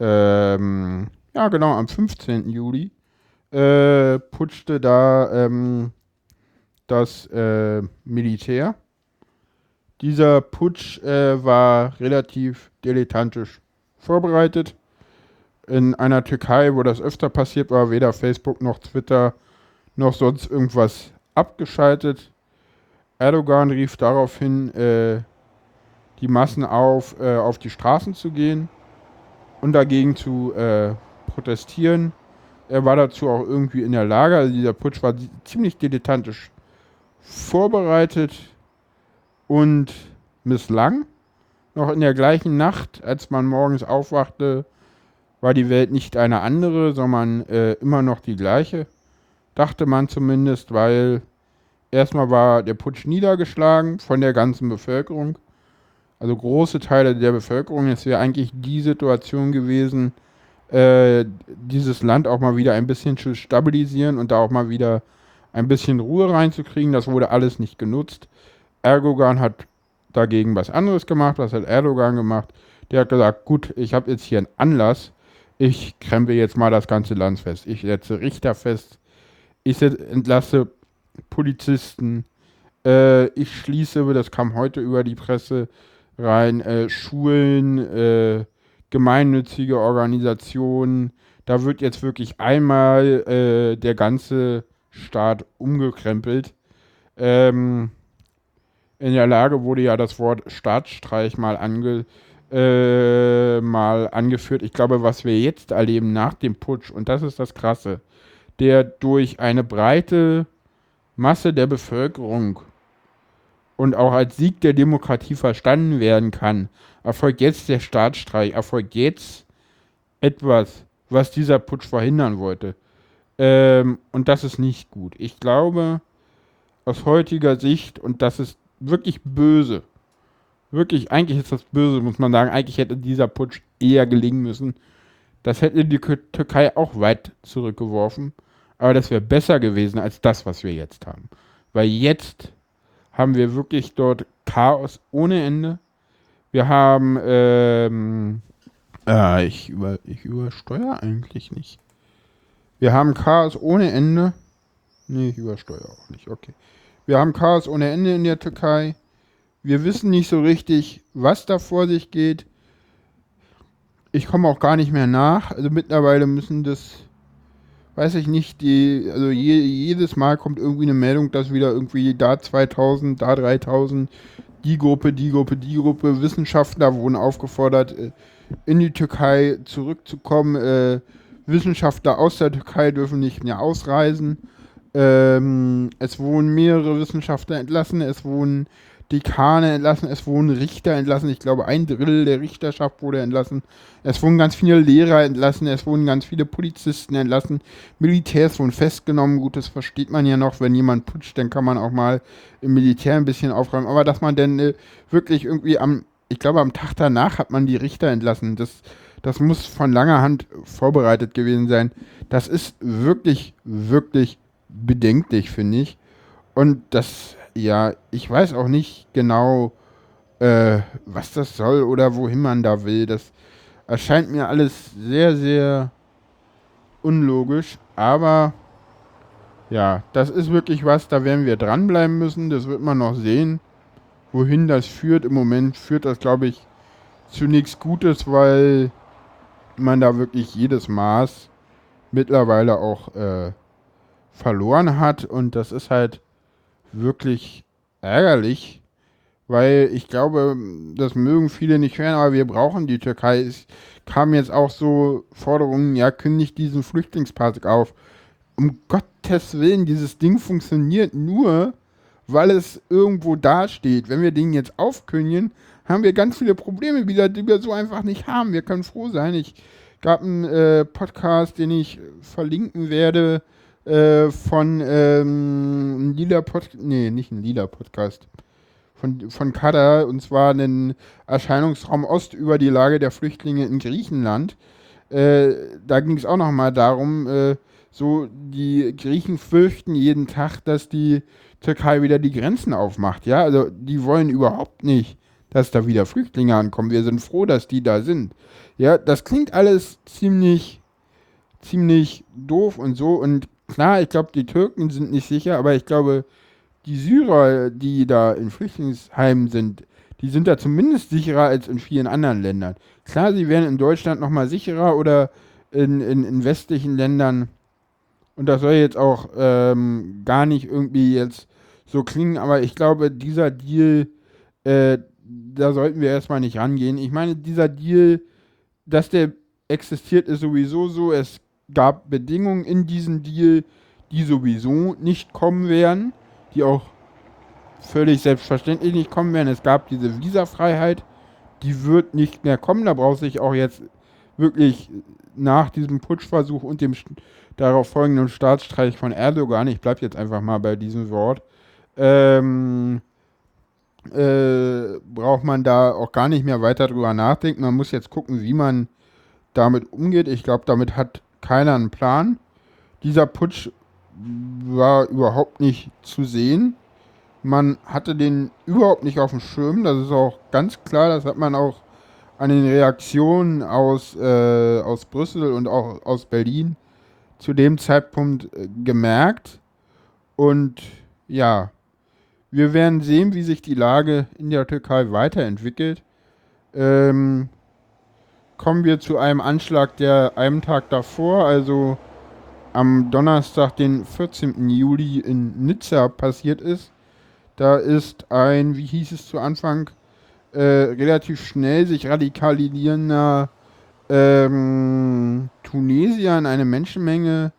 [0.00, 2.48] ähm, ja genau, am 15.
[2.48, 2.90] Juli
[3.50, 5.92] äh, putschte da ähm,
[6.86, 8.74] das äh, Militär.
[10.00, 13.60] Dieser Putsch äh, war relativ dilettantisch
[13.96, 14.74] vorbereitet.
[15.66, 19.34] In einer Türkei, wo das öfter passiert war, weder Facebook noch Twitter
[19.96, 22.30] noch sonst irgendwas abgeschaltet.
[23.18, 25.22] Erdogan rief daraufhin äh,
[26.20, 28.68] die Massen auf, äh, auf die Straßen zu gehen
[29.60, 30.94] und dagegen zu äh,
[31.26, 32.12] protestieren.
[32.68, 34.36] Er war dazu auch irgendwie in der Lage.
[34.36, 36.50] Also dieser Putsch war ziemlich dilettantisch
[37.20, 38.32] vorbereitet
[39.46, 39.92] und
[40.44, 41.06] misslang.
[41.74, 44.64] Noch in der gleichen Nacht, als man morgens aufwachte,
[45.44, 48.86] war die Welt nicht eine andere, sondern äh, immer noch die gleiche.
[49.54, 51.20] Dachte man zumindest, weil
[51.90, 55.36] erstmal war der Putsch niedergeschlagen von der ganzen Bevölkerung.
[56.18, 57.88] Also große Teile der Bevölkerung.
[57.88, 60.12] Es wäre eigentlich die Situation gewesen,
[60.68, 65.02] äh, dieses Land auch mal wieder ein bisschen zu stabilisieren und da auch mal wieder
[65.52, 66.94] ein bisschen Ruhe reinzukriegen.
[66.94, 68.28] Das wurde alles nicht genutzt.
[68.80, 69.66] Erdogan hat
[70.10, 71.36] dagegen was anderes gemacht.
[71.36, 72.48] Was hat Erdogan gemacht?
[72.90, 75.12] Der hat gesagt, gut, ich habe jetzt hier einen Anlass.
[75.58, 77.66] Ich krempel jetzt mal das ganze Land fest.
[77.66, 78.98] Ich setze Richter fest.
[79.62, 80.68] Ich entlasse
[81.30, 82.24] Polizisten.
[82.84, 85.68] Äh, ich schließe, das kam heute über die Presse
[86.18, 88.44] rein, äh, Schulen, äh,
[88.90, 91.12] gemeinnützige Organisationen.
[91.46, 96.54] Da wird jetzt wirklich einmal äh, der ganze Staat umgekrempelt.
[97.16, 97.90] Ähm,
[98.98, 102.06] in der Lage wurde ja das Wort Staatsstreich mal, ange,
[102.50, 104.62] äh, mal angeführt.
[104.62, 108.00] Ich glaube, was wir jetzt erleben nach dem Putsch, und das ist das Krasse,
[108.58, 110.46] der durch eine breite
[111.16, 112.60] Masse der Bevölkerung
[113.76, 116.68] und auch als Sieg der Demokratie verstanden werden kann,
[117.02, 119.46] erfolgt jetzt der Staatsstreich, erfolgt jetzt
[120.20, 122.74] etwas, was dieser Putsch verhindern wollte.
[123.38, 125.14] Ähm, und das ist nicht gut.
[125.18, 126.00] Ich glaube,
[126.84, 129.82] aus heutiger Sicht, und das ist wirklich böse,
[130.74, 134.74] wirklich, eigentlich ist das böse, muss man sagen, eigentlich hätte dieser Putsch eher gelingen müssen.
[135.42, 138.32] Das hätte die Türkei auch weit zurückgeworfen.
[138.78, 141.28] Aber das wäre besser gewesen als das, was wir jetzt haben.
[141.72, 142.52] Weil jetzt
[143.12, 145.78] haben wir wirklich dort Chaos ohne Ende.
[146.52, 148.42] Wir haben, ähm,
[149.06, 151.78] äh, ich, über, ich übersteuere eigentlich nicht.
[152.78, 154.32] Wir haben Chaos ohne Ende.
[155.08, 156.54] Nee, ich übersteuere auch nicht, okay.
[157.06, 158.94] Wir haben Chaos ohne Ende in der Türkei.
[159.64, 162.46] Wir wissen nicht so richtig, was da vor sich geht.
[164.12, 165.50] Ich komme auch gar nicht mehr nach.
[165.50, 167.04] Also mittlerweile müssen das
[167.94, 172.14] weiß ich nicht, die, also je, jedes Mal kommt irgendwie eine Meldung, dass wieder irgendwie
[172.14, 174.10] da 2000, da 3000,
[174.64, 178.10] die Gruppe, die Gruppe, die Gruppe, Wissenschaftler wurden aufgefordert, äh,
[178.66, 180.56] in die Türkei zurückzukommen.
[180.56, 181.00] Äh,
[181.46, 184.38] Wissenschaftler aus der Türkei dürfen nicht mehr ausreisen.
[184.94, 188.66] Ähm, es wurden mehrere Wissenschaftler entlassen, es wurden
[189.12, 191.28] Dekane entlassen, es wurden Richter entlassen.
[191.28, 193.62] Ich glaube, ein Drittel der Richterschaft wurde entlassen.
[194.02, 197.60] Es wurden ganz viele Lehrer entlassen, es wurden ganz viele Polizisten entlassen.
[197.98, 199.40] Militärs wurden festgenommen.
[199.40, 200.60] Gut, das versteht man ja noch.
[200.60, 202.22] Wenn jemand putscht, dann kann man auch mal
[202.60, 203.86] im Militär ein bisschen aufräumen.
[203.86, 204.74] Aber dass man denn äh,
[205.10, 208.56] wirklich irgendwie am, ich glaube, am Tag danach hat man die Richter entlassen.
[208.56, 208.82] Das,
[209.20, 211.92] das muss von langer Hand vorbereitet gewesen sein.
[212.30, 214.38] Das ist wirklich, wirklich
[214.68, 215.98] bedenklich, finde ich.
[216.54, 219.72] Und das ja, ich weiß auch nicht genau,
[220.40, 223.06] äh, was das soll oder wohin man da will.
[223.06, 223.32] Das
[223.86, 225.90] erscheint mir alles sehr, sehr
[227.02, 227.78] unlogisch.
[227.96, 228.52] Aber
[229.70, 232.50] ja, das ist wirklich was, da werden wir dranbleiben müssen.
[232.50, 233.60] Das wird man noch sehen,
[234.32, 235.24] wohin das führt.
[235.24, 236.66] Im Moment führt das, glaube ich,
[237.28, 238.90] zu nichts Gutes, weil
[239.76, 241.50] man da wirklich jedes Maß
[242.12, 243.52] mittlerweile auch äh,
[244.32, 245.24] verloren hat.
[245.24, 246.20] Und das ist halt
[247.00, 247.64] wirklich
[248.00, 248.80] ärgerlich,
[249.48, 250.56] weil ich glaube,
[250.96, 253.40] das mögen viele nicht hören, aber wir brauchen die Türkei.
[253.40, 253.66] Es
[254.06, 257.94] kamen jetzt auch so Forderungen, ja, kündigt diesen Flüchtlingspass auf.
[258.56, 261.74] Um Gottes Willen, dieses Ding funktioniert nur,
[262.26, 264.08] weil es irgendwo dasteht.
[264.08, 265.52] Wenn wir den jetzt aufkündigen,
[265.84, 268.52] haben wir ganz viele Probleme wieder, die wir so einfach nicht haben.
[268.52, 269.34] Wir können froh sein.
[269.34, 269.54] Ich
[270.00, 273.42] gab einen äh, Podcast, den ich verlinken werde,
[273.84, 278.28] äh, von ähm, Lila Podcast, nee, nicht ein Lila Podcast,
[278.94, 280.94] von, von Kada, und zwar einen
[281.26, 284.56] Erscheinungsraum Ost über die Lage der Flüchtlinge in Griechenland.
[285.10, 285.54] Äh,
[285.86, 287.56] da ging es auch nochmal darum, äh,
[287.90, 291.22] so die Griechen fürchten jeden Tag, dass die
[291.60, 293.26] Türkei wieder die Grenzen aufmacht.
[293.26, 295.18] Ja, also die wollen überhaupt nicht,
[295.50, 296.90] dass da wieder Flüchtlinge ankommen.
[296.90, 298.32] Wir sind froh, dass die da sind.
[298.76, 300.82] Ja, das klingt alles ziemlich,
[301.60, 303.14] ziemlich doof und so.
[303.14, 306.24] Und Klar, ich glaube, die Türken sind nicht sicher, aber ich glaube,
[306.86, 309.84] die Syrer, die da in Flüchtlingsheimen sind,
[310.20, 312.76] die sind da zumindest sicherer als in vielen anderen Ländern.
[313.04, 315.30] Klar, sie wären in Deutschland nochmal sicherer oder
[315.70, 317.48] in, in, in, westlichen Ländern.
[318.36, 321.48] Und das soll jetzt auch ähm, gar nicht irgendwie jetzt
[321.86, 324.08] so klingen, aber ich glaube, dieser Deal,
[324.64, 326.98] äh, da sollten wir erstmal nicht rangehen.
[326.98, 328.20] Ich meine, dieser Deal,
[328.86, 329.32] dass der
[329.68, 331.12] existiert, ist sowieso so.
[331.12, 331.40] Es
[331.72, 333.64] gab Bedingungen in diesem Deal,
[334.10, 336.12] die sowieso nicht kommen werden,
[336.54, 336.82] die auch
[337.80, 339.48] völlig selbstverständlich nicht kommen werden.
[339.48, 341.04] Es gab diese Visafreiheit,
[341.62, 342.84] die wird nicht mehr kommen.
[342.84, 343.82] Da braucht sich auch jetzt
[344.36, 344.90] wirklich
[345.36, 346.94] nach diesem Putschversuch und dem
[347.56, 351.42] darauf folgenden Staatsstreich von Erdogan, ich bleibe jetzt einfach mal bei diesem Wort,
[351.96, 353.00] ähm,
[354.12, 357.62] äh, braucht man da auch gar nicht mehr weiter drüber nachdenken.
[357.62, 358.88] Man muss jetzt gucken, wie man
[359.54, 360.28] damit umgeht.
[360.28, 362.38] Ich glaube, damit hat keiner einen Plan.
[363.02, 363.70] Dieser Putsch
[364.64, 366.74] war überhaupt nicht zu sehen.
[367.42, 369.84] Man hatte den überhaupt nicht auf dem Schirm.
[369.84, 371.10] Das ist auch ganz klar.
[371.10, 371.82] Das hat man auch
[372.38, 376.76] an den Reaktionen aus, äh, aus Brüssel und auch aus Berlin
[377.38, 379.60] zu dem Zeitpunkt äh, gemerkt.
[380.36, 380.80] Und
[381.28, 381.70] ja,
[382.50, 386.02] wir werden sehen, wie sich die Lage in der Türkei weiterentwickelt.
[386.72, 387.50] Ähm,
[388.64, 391.98] kommen wir zu einem Anschlag, der einem Tag davor, also
[392.72, 394.70] am Donnerstag, den 14.
[394.70, 396.90] Juli in Nizza passiert ist.
[397.56, 399.90] Da ist ein, wie hieß es zu Anfang,
[400.52, 403.50] äh, relativ schnell sich radikalisierender
[404.08, 407.52] ähm, Tunesier in eine Menschenmenge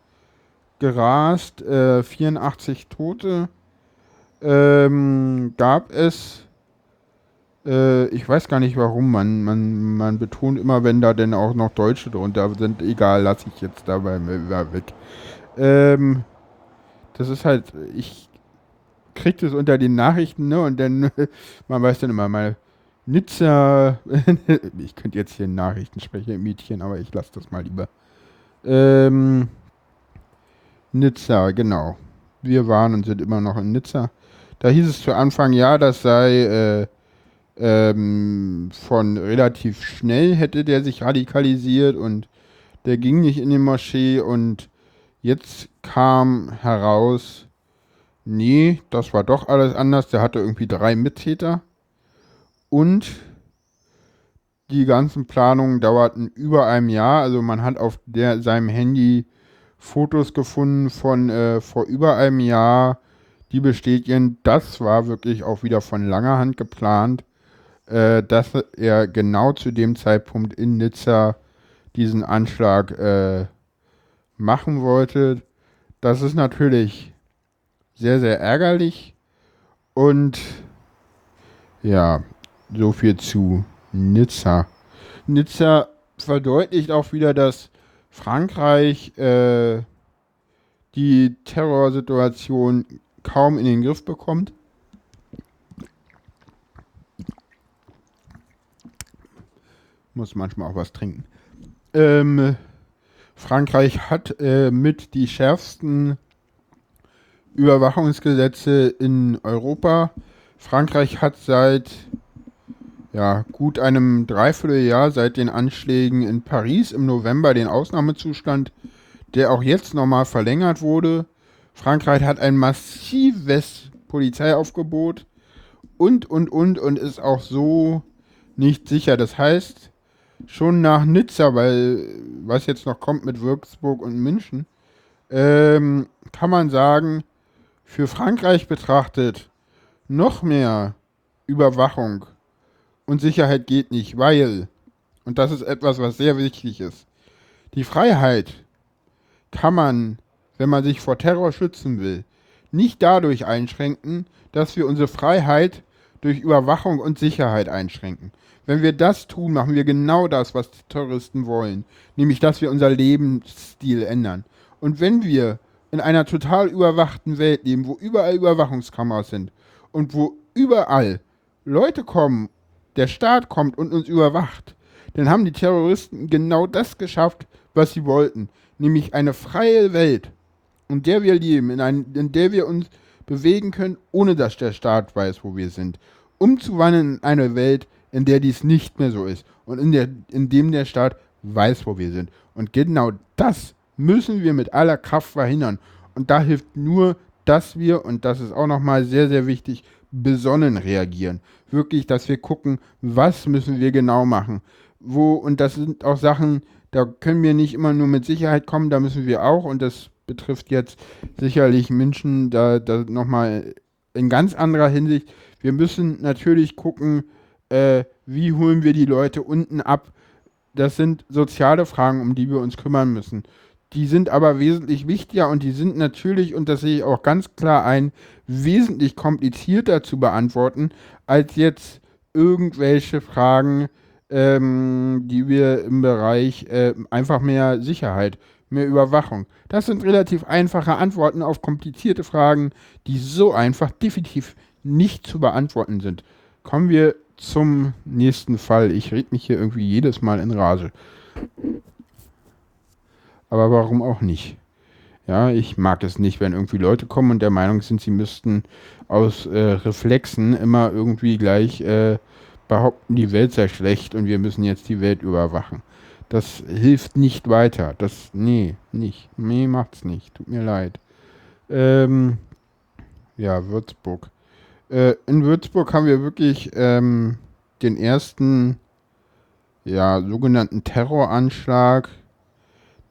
[0.79, 3.49] gerast, äh, 84 Tote.
[4.41, 6.44] ähm, gab es,
[7.65, 11.53] äh, ich weiß gar nicht warum, man, man, man betont immer, wenn da denn auch
[11.53, 14.93] noch Deutsche drunter sind, egal, lasse ich jetzt dabei weg.
[15.57, 16.23] Ähm,
[17.13, 18.29] das ist halt, ich
[19.15, 21.11] kriege das unter den Nachrichten, ne, und dann,
[21.67, 22.55] man weiß dann immer mal,
[23.07, 23.99] Nizza,
[24.77, 27.87] ich könnte jetzt hier Nachrichtensprecher im Mädchen, aber ich lasse das mal lieber.
[28.63, 29.47] Ähm,
[30.91, 31.97] Nizza, genau.
[32.41, 34.09] Wir waren und sind immer noch in Nizza.
[34.59, 36.87] Da hieß es zu Anfang, ja, das sei äh,
[37.57, 42.27] ähm, von relativ schnell hätte der sich radikalisiert und
[42.85, 44.69] der ging nicht in die Moschee und
[45.21, 47.47] jetzt kam heraus,
[48.25, 50.09] nee, das war doch alles anders.
[50.09, 51.61] Der hatte irgendwie drei Mittäter
[52.69, 53.15] und
[54.71, 57.21] die ganzen Planungen dauerten über einem Jahr.
[57.21, 59.25] Also man hat auf der, seinem Handy
[59.77, 62.99] Fotos gefunden von äh, vor über einem Jahr,
[63.51, 67.23] die bestätigen, das war wirklich auch wieder von langer Hand geplant,
[67.87, 71.35] äh, dass er genau zu dem Zeitpunkt in Nizza
[71.95, 73.45] diesen Anschlag äh,
[74.37, 75.41] machen wollte.
[76.01, 77.13] Das ist natürlich
[77.95, 79.15] sehr, sehr ärgerlich
[79.93, 80.39] und
[81.83, 82.23] ja,
[82.75, 84.67] so viel zu Nizza.
[85.27, 87.69] Nizza verdeutlicht auch wieder, dass
[88.09, 89.81] Frankreich äh,
[90.95, 92.85] die Terrorsituation
[93.23, 94.53] kaum in den Griff bekommt.
[100.15, 101.25] Muss manchmal auch was trinken.
[101.93, 102.55] Ähm,
[103.35, 106.17] Frankreich hat äh, mit die schärfsten
[107.53, 110.11] Überwachungsgesetze in Europa.
[110.57, 111.91] Frankreich hat seit
[113.11, 118.71] ja, gut einem Dreivierteljahr seit den Anschlägen in Paris im November den Ausnahmezustand,
[119.33, 121.25] der auch jetzt nochmal verlängert wurde.
[121.73, 125.25] Frankreich hat ein massives Polizeiaufgebot
[125.97, 128.01] und, und, und, und ist auch so
[128.55, 129.17] nicht sicher.
[129.17, 129.91] Das heißt,
[130.47, 132.07] schon nach Nizza, weil
[132.45, 134.65] was jetzt noch kommt mit Würzburg und München,
[135.29, 137.23] ähm, kann man sagen,
[137.83, 139.49] für Frankreich betrachtet
[140.07, 140.95] noch mehr
[141.47, 142.25] Überwachung
[143.05, 144.67] und Sicherheit geht nicht, weil,
[145.23, 147.07] und das ist etwas, was sehr wichtig ist,
[147.73, 148.53] die Freiheit
[149.51, 150.19] kann man,
[150.57, 152.23] wenn man sich vor Terror schützen will,
[152.71, 155.83] nicht dadurch einschränken, dass wir unsere Freiheit
[156.25, 158.31] durch Überwachung und Sicherheit einschränken.
[158.65, 161.85] Wenn wir das tun, machen wir genau das, was die Terroristen wollen,
[162.15, 164.43] nämlich dass wir unser Lebensstil ändern.
[164.79, 165.59] Und wenn wir
[165.91, 169.51] in einer total überwachten Welt leben, wo überall Überwachungskameras sind
[169.91, 171.19] und wo überall
[171.63, 172.49] Leute kommen
[172.95, 174.73] der Staat kommt und uns überwacht,
[175.13, 180.31] dann haben die Terroristen genau das geschafft, was sie wollten, nämlich eine freie Welt,
[180.89, 182.87] in der wir leben, in, ein, in der wir uns
[183.27, 185.99] bewegen können, ohne dass der Staat weiß, wo wir sind,
[186.37, 190.49] umzuwandeln in eine Welt, in der dies nicht mehr so ist und in, der, in
[190.49, 192.31] dem der Staat weiß, wo wir sind.
[192.53, 195.79] Und genau das müssen wir mit aller Kraft verhindern.
[196.15, 200.77] Und da hilft nur, dass wir, und das ist auch nochmal sehr, sehr wichtig, besonnen
[200.77, 201.41] reagieren.
[201.69, 204.61] Wirklich, dass wir gucken, was müssen wir genau machen.
[204.99, 208.89] Wo, und das sind auch Sachen, da können wir nicht immer nur mit Sicherheit kommen,
[208.89, 210.97] da müssen wir auch, und das betrifft jetzt
[211.39, 213.75] sicherlich Menschen, da, da nochmal
[214.13, 215.31] in ganz anderer Hinsicht.
[215.65, 217.23] Wir müssen natürlich gucken,
[217.69, 220.13] äh, wie holen wir die Leute unten ab.
[220.75, 223.41] Das sind soziale Fragen, um die wir uns kümmern müssen.
[223.93, 227.55] Die sind aber wesentlich wichtiger und die sind natürlich, und das sehe ich auch ganz
[227.55, 228.11] klar ein,
[228.45, 230.89] wesentlich komplizierter zu beantworten,
[231.25, 231.99] als jetzt
[232.35, 233.87] irgendwelche Fragen,
[234.29, 238.37] ähm, die wir im Bereich äh, einfach mehr Sicherheit,
[238.69, 239.47] mehr Überwachung.
[239.67, 242.69] Das sind relativ einfache Antworten auf komplizierte Fragen,
[243.07, 246.23] die so einfach definitiv nicht zu beantworten sind.
[246.63, 248.91] Kommen wir zum nächsten Fall.
[248.91, 250.91] Ich rede mich hier irgendwie jedes Mal in Rage.
[253.49, 254.57] Aber warum auch nicht?
[255.27, 258.63] Ja, ich mag es nicht, wenn irgendwie Leute kommen und der Meinung sind, sie müssten
[259.07, 262.19] aus äh, Reflexen immer irgendwie gleich äh,
[262.67, 265.81] behaupten, die Welt sei schlecht und wir müssen jetzt die Welt überwachen.
[266.29, 267.95] Das hilft nicht weiter.
[267.97, 269.29] Das, nee, nicht.
[269.37, 270.33] Nee, macht's nicht.
[270.35, 270.99] Tut mir leid.
[271.69, 272.37] Ähm,
[273.37, 274.29] ja, Würzburg.
[274.89, 277.37] Äh, in Würzburg haben wir wirklich ähm,
[277.81, 278.79] den ersten,
[279.83, 282.09] ja, sogenannten Terroranschlag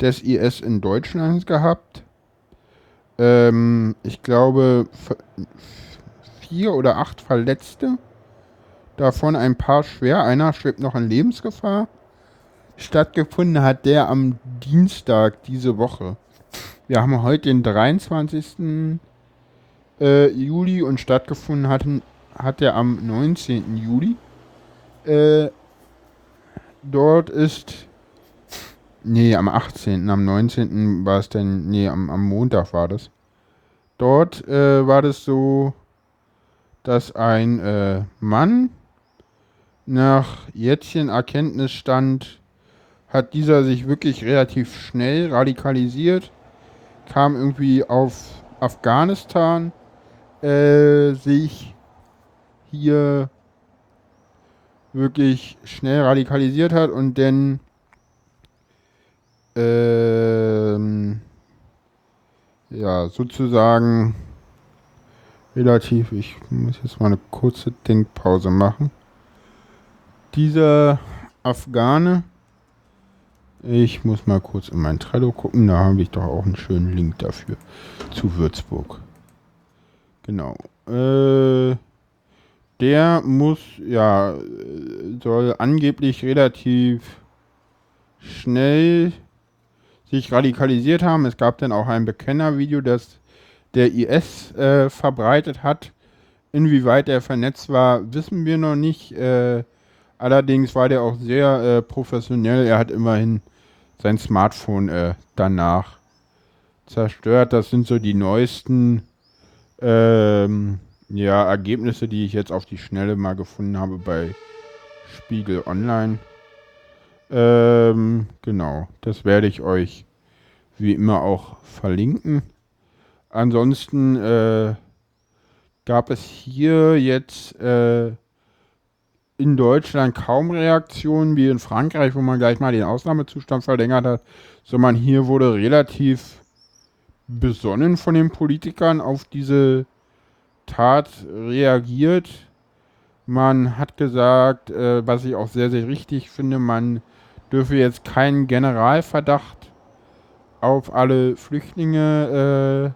[0.01, 2.03] des IS in Deutschland gehabt.
[3.19, 4.89] Ähm, ich glaube,
[6.41, 7.99] vier oder acht Verletzte.
[8.97, 10.23] Davon ein paar schwer.
[10.23, 11.89] Einer schwebt noch in Lebensgefahr.
[12.77, 16.17] Stattgefunden hat der am Dienstag diese Woche.
[16.87, 18.99] Wir haben heute den 23.
[20.01, 22.03] äh, Juli und stattgefunden hatten,
[22.37, 23.77] hat er am 19.
[23.77, 24.17] Juli.
[25.05, 25.51] Äh,
[26.83, 27.87] dort ist,
[29.03, 31.05] nee, am 18., am 19.
[31.05, 33.11] war es denn, nee, am, am Montag war das.
[33.99, 35.73] Dort äh, war das so,
[36.83, 38.71] dass ein äh, Mann
[39.87, 42.41] nach jetzigen Erkenntnisstand
[43.09, 46.33] hat dieser sich wirklich relativ schnell radikalisiert,
[47.13, 49.73] kam irgendwie auf Afghanistan,
[50.45, 51.75] äh, sich
[52.71, 53.31] hier
[54.93, 57.61] wirklich schnell radikalisiert hat und dann
[59.57, 61.21] ähm,
[62.71, 64.15] ja sozusagen
[65.57, 68.91] relativ, ich muss jetzt mal eine kurze Denkpause machen.
[70.35, 70.99] Dieser
[71.43, 72.25] Afghane
[73.67, 75.69] ich muss mal kurz in mein Trello gucken.
[75.69, 77.57] Da habe ich doch auch einen schönen Link dafür
[78.11, 79.01] zu Würzburg.
[80.25, 80.57] Genau.
[80.87, 81.77] Äh,
[82.81, 84.35] der muss, ja,
[85.23, 87.03] soll angeblich relativ
[88.19, 89.13] schnell
[90.11, 91.27] sich radikalisiert haben.
[91.27, 93.19] Es gab dann auch ein Bekennervideo, das
[93.75, 95.93] der IS äh, verbreitet hat.
[96.53, 99.13] Inwieweit er vernetzt war, wissen wir noch nicht.
[99.13, 99.65] Äh,
[100.19, 102.67] allerdings war der auch sehr äh, professionell.
[102.67, 103.43] Er hat immerhin
[104.01, 105.99] sein Smartphone äh, danach
[106.87, 107.53] zerstört.
[107.53, 109.03] Das sind so die neuesten
[109.85, 114.35] ähm, ja, Ergebnisse, die ich jetzt auf die Schnelle mal gefunden habe bei
[115.15, 116.19] Spiegel Online.
[117.31, 120.07] Ähm, genau, das werde ich euch
[120.79, 122.43] wie immer auch verlinken.
[123.29, 124.75] Ansonsten äh,
[125.85, 128.13] gab es hier jetzt äh,
[129.37, 134.23] in Deutschland kaum Reaktionen wie in Frankreich, wo man gleich mal den Ausnahmezustand verlängert hat,
[134.63, 136.41] sondern hier wurde relativ
[137.27, 139.87] besonnen von den Politikern auf diese
[140.67, 142.29] Tat reagiert.
[143.27, 147.01] Man hat gesagt, äh, was ich auch sehr, sehr richtig finde, man
[147.51, 149.73] dürfe jetzt keinen Generalverdacht
[150.61, 152.95] auf alle Flüchtlinge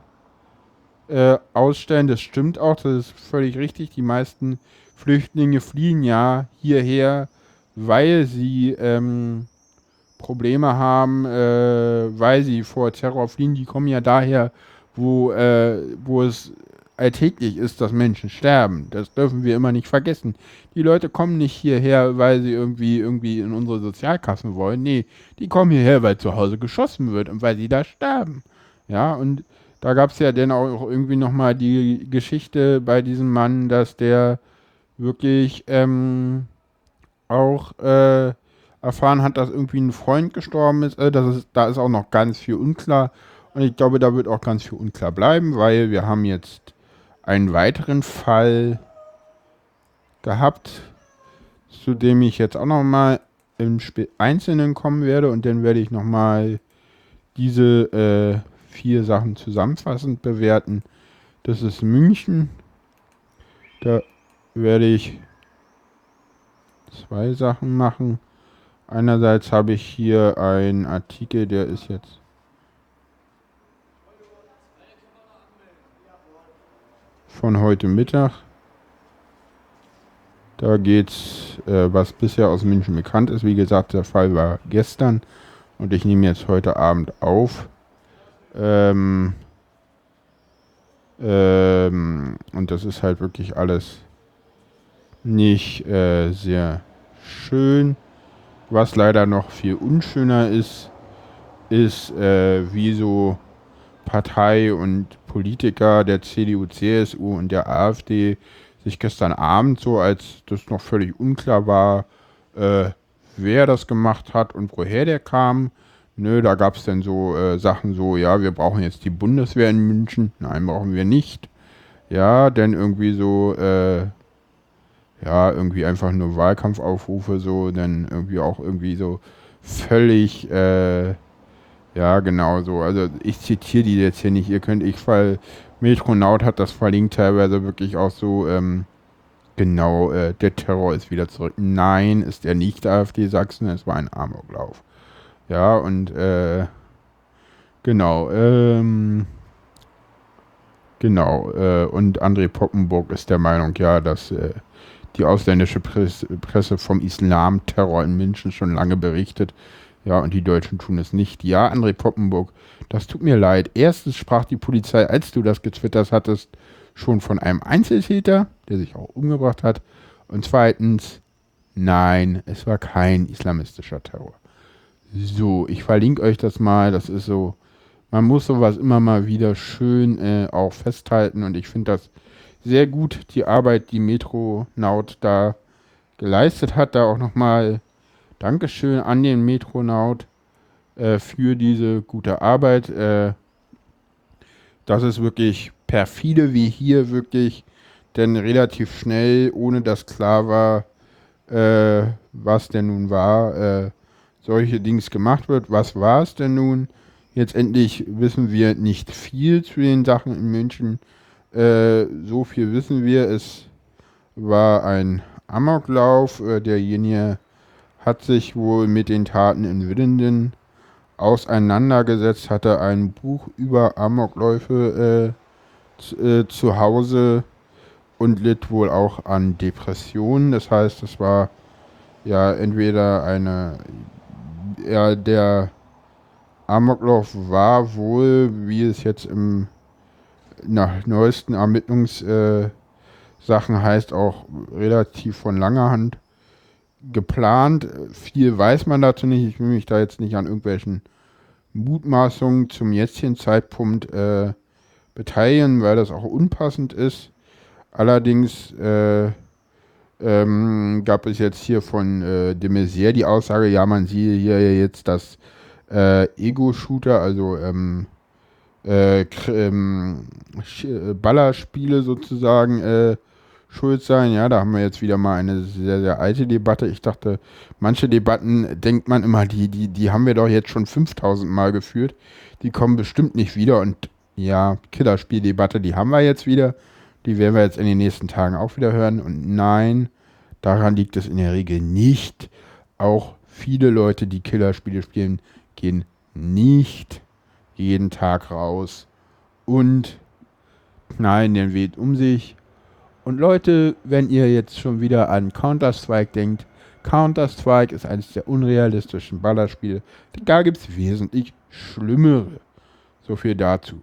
[1.09, 2.07] äh, äh, ausstellen.
[2.07, 3.91] Das stimmt auch, das ist völlig richtig.
[3.91, 4.59] Die meisten
[4.97, 7.29] Flüchtlinge fliehen ja hierher,
[7.77, 9.47] weil sie ähm,
[10.19, 13.55] Probleme haben, äh, weil sie vor Terror fliehen.
[13.55, 14.53] Die kommen ja daher,
[14.95, 16.53] wo, äh, wo es
[16.97, 18.89] alltäglich ist, dass Menschen sterben.
[18.91, 20.35] Das dürfen wir immer nicht vergessen.
[20.75, 24.83] Die Leute kommen nicht hierher, weil sie irgendwie, irgendwie in unsere Sozialkassen wollen.
[24.83, 25.07] Nee,
[25.39, 28.43] die kommen hierher, weil zu Hause geschossen wird und weil sie da sterben.
[28.89, 29.45] Ja, und
[29.81, 34.41] da gab es ja dann auch irgendwie nochmal die Geschichte bei diesem Mann, dass der
[34.97, 36.47] wirklich ähm,
[37.29, 38.33] auch äh,
[38.83, 40.99] erfahren hat, dass irgendwie ein Freund gestorben ist.
[40.99, 41.49] Äh, das ist.
[41.53, 43.13] Da ist auch noch ganz viel unklar.
[43.55, 46.75] Und ich glaube, da wird auch ganz viel unklar bleiben, weil wir haben jetzt
[47.23, 48.81] einen weiteren Fall
[50.23, 50.83] gehabt,
[51.69, 53.21] zu dem ich jetzt auch noch mal
[53.59, 53.79] im
[54.19, 56.61] Einzelnen kommen werde und dann werde ich noch mal
[57.37, 60.83] diese äh, vier Sachen zusammenfassend bewerten.
[61.43, 62.51] Das ist München.
[63.81, 64.01] Da
[64.55, 65.19] werde ich
[66.91, 68.21] zwei Sachen machen.
[68.91, 72.19] Einerseits habe ich hier einen Artikel, der ist jetzt
[77.27, 78.33] von heute Mittag.
[80.57, 83.45] Da geht's, äh, was bisher aus München bekannt ist.
[83.45, 85.21] Wie gesagt, der Fall war gestern
[85.79, 87.69] und ich nehme jetzt heute Abend auf.
[88.57, 89.35] Ähm,
[91.21, 93.99] ähm, und das ist halt wirklich alles
[95.23, 96.81] nicht äh, sehr
[97.23, 97.97] schön.
[98.71, 100.91] Was leider noch viel unschöner ist,
[101.71, 103.39] ist, äh, wie so
[104.05, 108.37] Partei und Politiker der CDU, CSU und der AfD
[108.85, 112.05] sich gestern Abend so, als das noch völlig unklar war,
[112.57, 112.91] äh,
[113.37, 115.71] wer das gemacht hat und woher der kam.
[116.17, 119.71] Nö, da gab es dann so äh, Sachen so, ja, wir brauchen jetzt die Bundeswehr
[119.71, 120.33] in München.
[120.41, 121.49] Nein, brauchen wir nicht.
[122.11, 124.07] Ja, denn irgendwie so, äh,
[125.25, 129.21] ja, irgendwie einfach nur Wahlkampfaufrufe so, dann irgendwie auch irgendwie so
[129.63, 131.15] völlig, äh,
[131.95, 132.81] ja, genau so.
[132.81, 135.39] Also ich zitiere die jetzt hier nicht, ihr könnt, ich weil
[135.81, 138.85] Metronaut hat das verlinkt teilweise wirklich auch so, ähm,
[139.57, 141.55] genau, äh, der Terror ist wieder zurück.
[141.57, 144.83] Nein, ist er nicht AfD Sachsen, es war ein Amoklauf.
[145.49, 146.67] Ja, und, äh,
[147.83, 149.27] genau, ähm,
[150.99, 154.55] genau, äh, und André Poppenburg ist der Meinung, ja, dass, äh,
[155.19, 159.53] die ausländische Presse vom Islamterror in München schon lange berichtet.
[160.05, 161.45] Ja, und die Deutschen tun es nicht.
[161.45, 162.53] Ja, André Poppenburg,
[162.89, 163.71] das tut mir leid.
[163.75, 166.49] Erstens sprach die Polizei, als du das getwittert hattest,
[166.95, 169.83] schon von einem Einzeltäter, der sich auch umgebracht hat.
[170.29, 171.21] Und zweitens,
[171.75, 174.35] nein, es war kein islamistischer Terror.
[175.13, 176.93] So, ich verlinke euch das mal.
[176.93, 177.55] Das ist so,
[178.11, 181.43] man muss sowas immer mal wieder schön äh, auch festhalten.
[181.43, 182.09] Und ich finde das
[182.65, 185.55] sehr gut, die Arbeit, die Metronaut da
[186.19, 186.95] geleistet hat.
[186.95, 187.81] Da auch nochmal
[188.39, 190.27] Dankeschön an den Metronaut
[190.97, 192.89] äh, für diese gute Arbeit.
[192.89, 193.33] Äh,
[194.87, 197.65] das ist wirklich perfide, wie hier wirklich,
[198.17, 200.85] denn relativ schnell, ohne dass klar war,
[201.51, 203.91] äh, was denn nun war, äh,
[204.41, 205.71] solche Dings gemacht wird.
[205.71, 206.89] Was war es denn nun?
[207.35, 210.99] Jetzt endlich wissen wir nicht viel zu den Sachen in München.
[211.53, 213.29] Äh, so viel wissen wir.
[213.31, 213.67] Es
[214.37, 216.41] war ein Amoklauf.
[216.41, 217.39] Äh, derjenige
[218.01, 220.53] hat sich wohl mit den Taten in Willenden
[221.17, 225.35] auseinandergesetzt, hatte ein Buch über Amokläufe
[226.21, 227.45] äh, äh, zu Hause
[228.19, 230.53] und litt wohl auch an Depressionen.
[230.53, 231.51] Das heißt, es war
[232.25, 233.79] ja entweder eine,
[234.87, 235.71] ja, der
[236.67, 239.67] Amoklauf war wohl, wie es jetzt im
[240.67, 242.71] nach neuesten Ermittlungssachen
[243.49, 246.19] äh, heißt, auch relativ von langer Hand
[247.13, 247.89] geplant.
[248.13, 249.47] Viel weiß man dazu nicht.
[249.47, 251.03] Ich will mich da jetzt nicht an irgendwelchen
[251.73, 254.53] Mutmaßungen zum jetzigen Zeitpunkt äh,
[255.15, 257.31] beteiligen, weil das auch unpassend ist.
[257.93, 259.31] Allerdings äh,
[260.21, 264.79] ähm, gab es jetzt hier von äh, de Maizière die Aussage, ja, man siehe hier
[264.79, 265.39] jetzt das
[265.91, 268.07] äh, Ego-Shooter, also ähm,
[268.89, 270.29] äh, ähm,
[271.21, 273.17] Ballerspiele sozusagen äh,
[273.69, 274.33] schuld sein.
[274.33, 276.87] Ja, da haben wir jetzt wieder mal eine sehr, sehr alte Debatte.
[276.87, 277.39] Ich dachte,
[277.81, 281.73] manche Debatten denkt man immer, die, die, die haben wir doch jetzt schon 5000 Mal
[281.73, 282.15] geführt.
[282.63, 283.81] Die kommen bestimmt nicht wieder.
[283.81, 286.75] Und ja, Killerspieldebatte, die haben wir jetzt wieder.
[287.27, 289.21] Die werden wir jetzt in den nächsten Tagen auch wieder hören.
[289.21, 290.09] Und nein,
[290.63, 292.49] daran liegt es in der Regel nicht.
[292.97, 295.43] Auch viele Leute, die Killerspiele spielen,
[295.77, 297.21] gehen nicht
[297.79, 299.07] jeden Tag raus
[299.65, 300.19] und
[301.17, 302.57] knallen den Weg um sich
[303.29, 306.67] und Leute, wenn ihr jetzt schon wieder an Counter-Strike denkt,
[307.03, 310.01] Counter-Strike ist eines der unrealistischen Ballerspiele.
[310.47, 312.61] Da gibt es wesentlich schlimmere.
[313.21, 314.01] So viel dazu.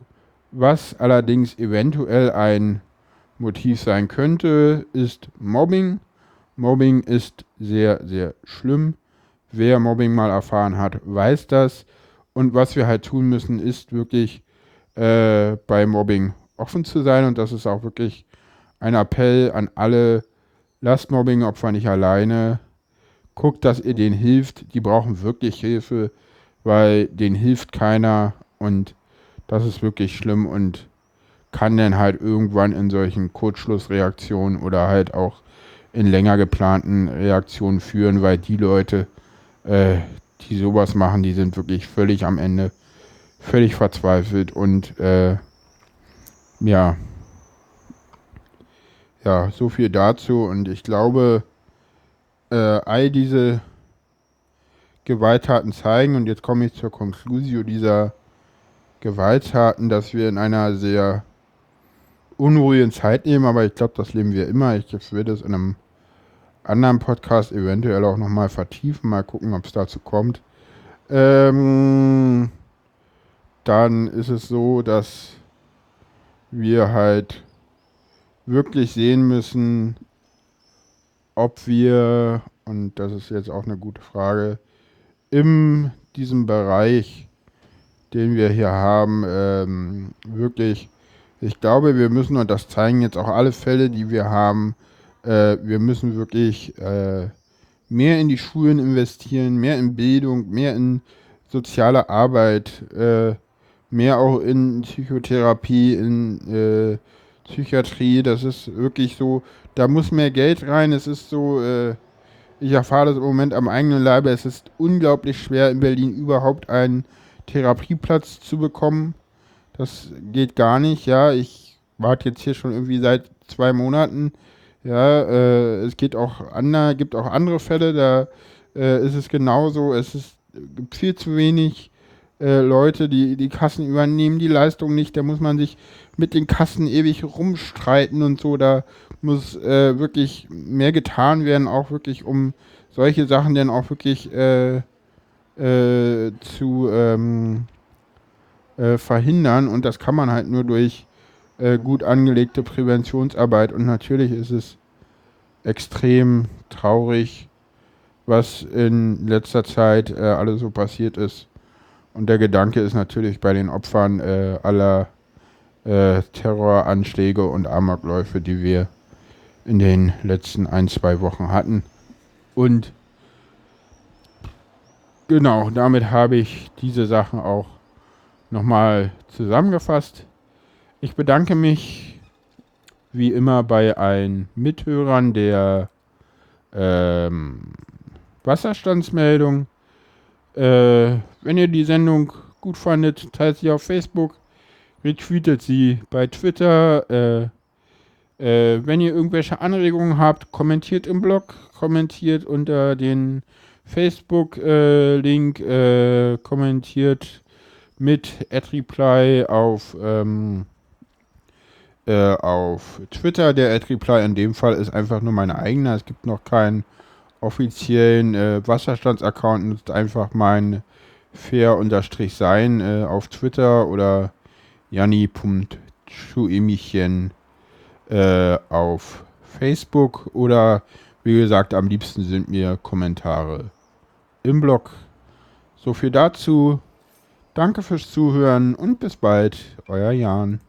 [0.51, 2.81] Was allerdings eventuell ein
[3.39, 6.01] Motiv sein könnte, ist Mobbing.
[6.55, 8.93] Mobbing ist sehr, sehr schlimm.
[9.51, 11.87] Wer Mobbing mal erfahren hat, weiß das.
[12.35, 14.43] Und was wir halt tun müssen, ist wirklich
[14.95, 17.23] äh, bei Mobbing offen zu sein.
[17.23, 18.25] Und das ist auch wirklich
[18.81, 20.21] ein Appell an alle,
[20.81, 22.59] lasst Mobbing-Opfer nicht alleine.
[23.35, 24.73] Guckt, dass ihr denen hilft.
[24.73, 26.11] Die brauchen wirklich Hilfe,
[26.65, 28.95] weil denen hilft keiner und
[29.47, 30.87] das ist wirklich schlimm und
[31.53, 35.41] kann dann halt irgendwann in solchen Kurzschlussreaktionen oder halt auch
[35.93, 39.07] in länger geplanten Reaktionen führen, weil die Leute,
[39.63, 39.99] äh,
[40.41, 42.71] die sowas machen, die sind wirklich völlig am Ende,
[43.39, 45.37] völlig verzweifelt und äh,
[46.59, 46.97] ja,
[49.23, 50.43] ja, so viel dazu.
[50.43, 51.43] Und ich glaube,
[52.51, 53.61] äh, all diese
[55.03, 58.13] Gewalttaten zeigen, und jetzt komme ich zur Conclusio dieser
[58.99, 61.23] Gewalttaten, dass wir in einer sehr
[62.37, 64.75] unruhigen Zeit leben, aber ich glaube, das leben wir immer.
[64.75, 65.75] Ich werde es in einem
[66.65, 70.41] anderen Podcast eventuell auch nochmal vertiefen, mal gucken, ob es dazu kommt.
[71.09, 72.49] Ähm,
[73.63, 75.33] dann ist es so, dass
[76.51, 77.43] wir halt
[78.45, 79.97] wirklich sehen müssen,
[81.35, 84.59] ob wir, und das ist jetzt auch eine gute Frage,
[85.29, 87.27] in diesem Bereich,
[88.13, 90.89] den wir hier haben, ähm, wirklich,
[91.41, 94.75] ich glaube, wir müssen, und das zeigen jetzt auch alle Fälle, die wir haben,
[95.25, 97.29] äh, wir müssen wirklich äh,
[97.89, 101.01] mehr in die Schulen investieren, mehr in Bildung, mehr in
[101.49, 103.35] soziale Arbeit, äh,
[103.89, 106.97] mehr auch in Psychotherapie, in äh,
[107.45, 109.43] Psychiatrie, das ist wirklich so,
[109.75, 110.91] da muss mehr Geld rein.
[110.91, 111.95] Es ist so, äh,
[112.59, 116.69] ich erfahre das im Moment am eigenen Leibe, es ist unglaublich schwer in Berlin überhaupt
[116.69, 117.05] einen
[117.45, 119.13] Therapieplatz zu bekommen.
[119.77, 121.31] Das geht gar nicht, ja.
[121.33, 124.31] Ich warte jetzt hier schon irgendwie seit zwei Monaten.
[124.85, 128.27] Ja, äh, es geht auch andere, gibt auch andere Fälle, da
[128.75, 129.95] äh, ist es genauso.
[129.95, 130.35] Es ist,
[130.75, 131.89] gibt viel zu wenig
[132.39, 135.17] äh, Leute, die die Kassen übernehmen die Leistung nicht.
[135.17, 135.75] Da muss man sich
[136.17, 138.57] mit den Kassen ewig rumstreiten und so.
[138.57, 138.83] Da
[139.23, 142.53] muss äh, wirklich mehr getan werden, auch wirklich um
[142.91, 144.77] solche Sachen dann auch wirklich äh,
[145.57, 147.65] äh, zu ähm,
[148.77, 149.67] äh, verhindern.
[149.67, 151.07] Und das kann man halt nur durch
[151.57, 153.71] äh, gut angelegte Präventionsarbeit.
[153.71, 154.77] Und natürlich ist es
[155.63, 157.47] extrem traurig,
[158.25, 161.47] was in letzter Zeit äh, alles so passiert ist.
[162.13, 165.07] Und der Gedanke ist natürlich bei den Opfern äh, aller
[165.83, 168.87] äh, Terroranschläge und Amokläufe, die wir
[169.65, 171.83] in den letzten ein, zwei Wochen hatten.
[172.53, 172.93] Und
[175.27, 177.67] genau, damit habe ich diese Sachen auch
[178.49, 180.25] nochmal zusammengefasst.
[181.05, 182.19] Ich bedanke mich
[183.13, 185.91] wie immer bei allen Mithörern der
[186.73, 187.73] ähm,
[188.43, 189.67] Wasserstandsmeldung.
[190.55, 194.33] Äh, wenn ihr die Sendung gut fandet, teilt sie auf Facebook,
[195.03, 197.07] retweetet sie bei Twitter.
[197.11, 197.49] Äh,
[198.43, 203.43] äh, wenn ihr irgendwelche Anregungen habt, kommentiert im Blog, kommentiert unter den
[203.83, 207.43] Facebook-Link, äh, kommentiert
[207.99, 210.65] mit AdReply auf, ähm,
[212.05, 213.53] äh, auf Twitter.
[213.53, 215.95] Der AdReply in dem Fall ist einfach nur meine eigene.
[215.95, 216.83] Es gibt noch keinen
[217.41, 219.65] offiziellen äh, Wasserstandsaccount.
[219.65, 220.83] Nutzt einfach mein
[221.33, 224.31] fair-sein äh, auf Twitter oder
[224.89, 227.31] janni.schuemichen
[228.09, 229.25] äh, auf
[229.59, 230.81] Facebook oder
[231.23, 233.71] wie gesagt, am liebsten sind mir Kommentare
[234.43, 234.91] im Blog.
[235.75, 236.79] So viel dazu.
[237.55, 240.59] Danke fürs Zuhören und bis bald, euer Jan.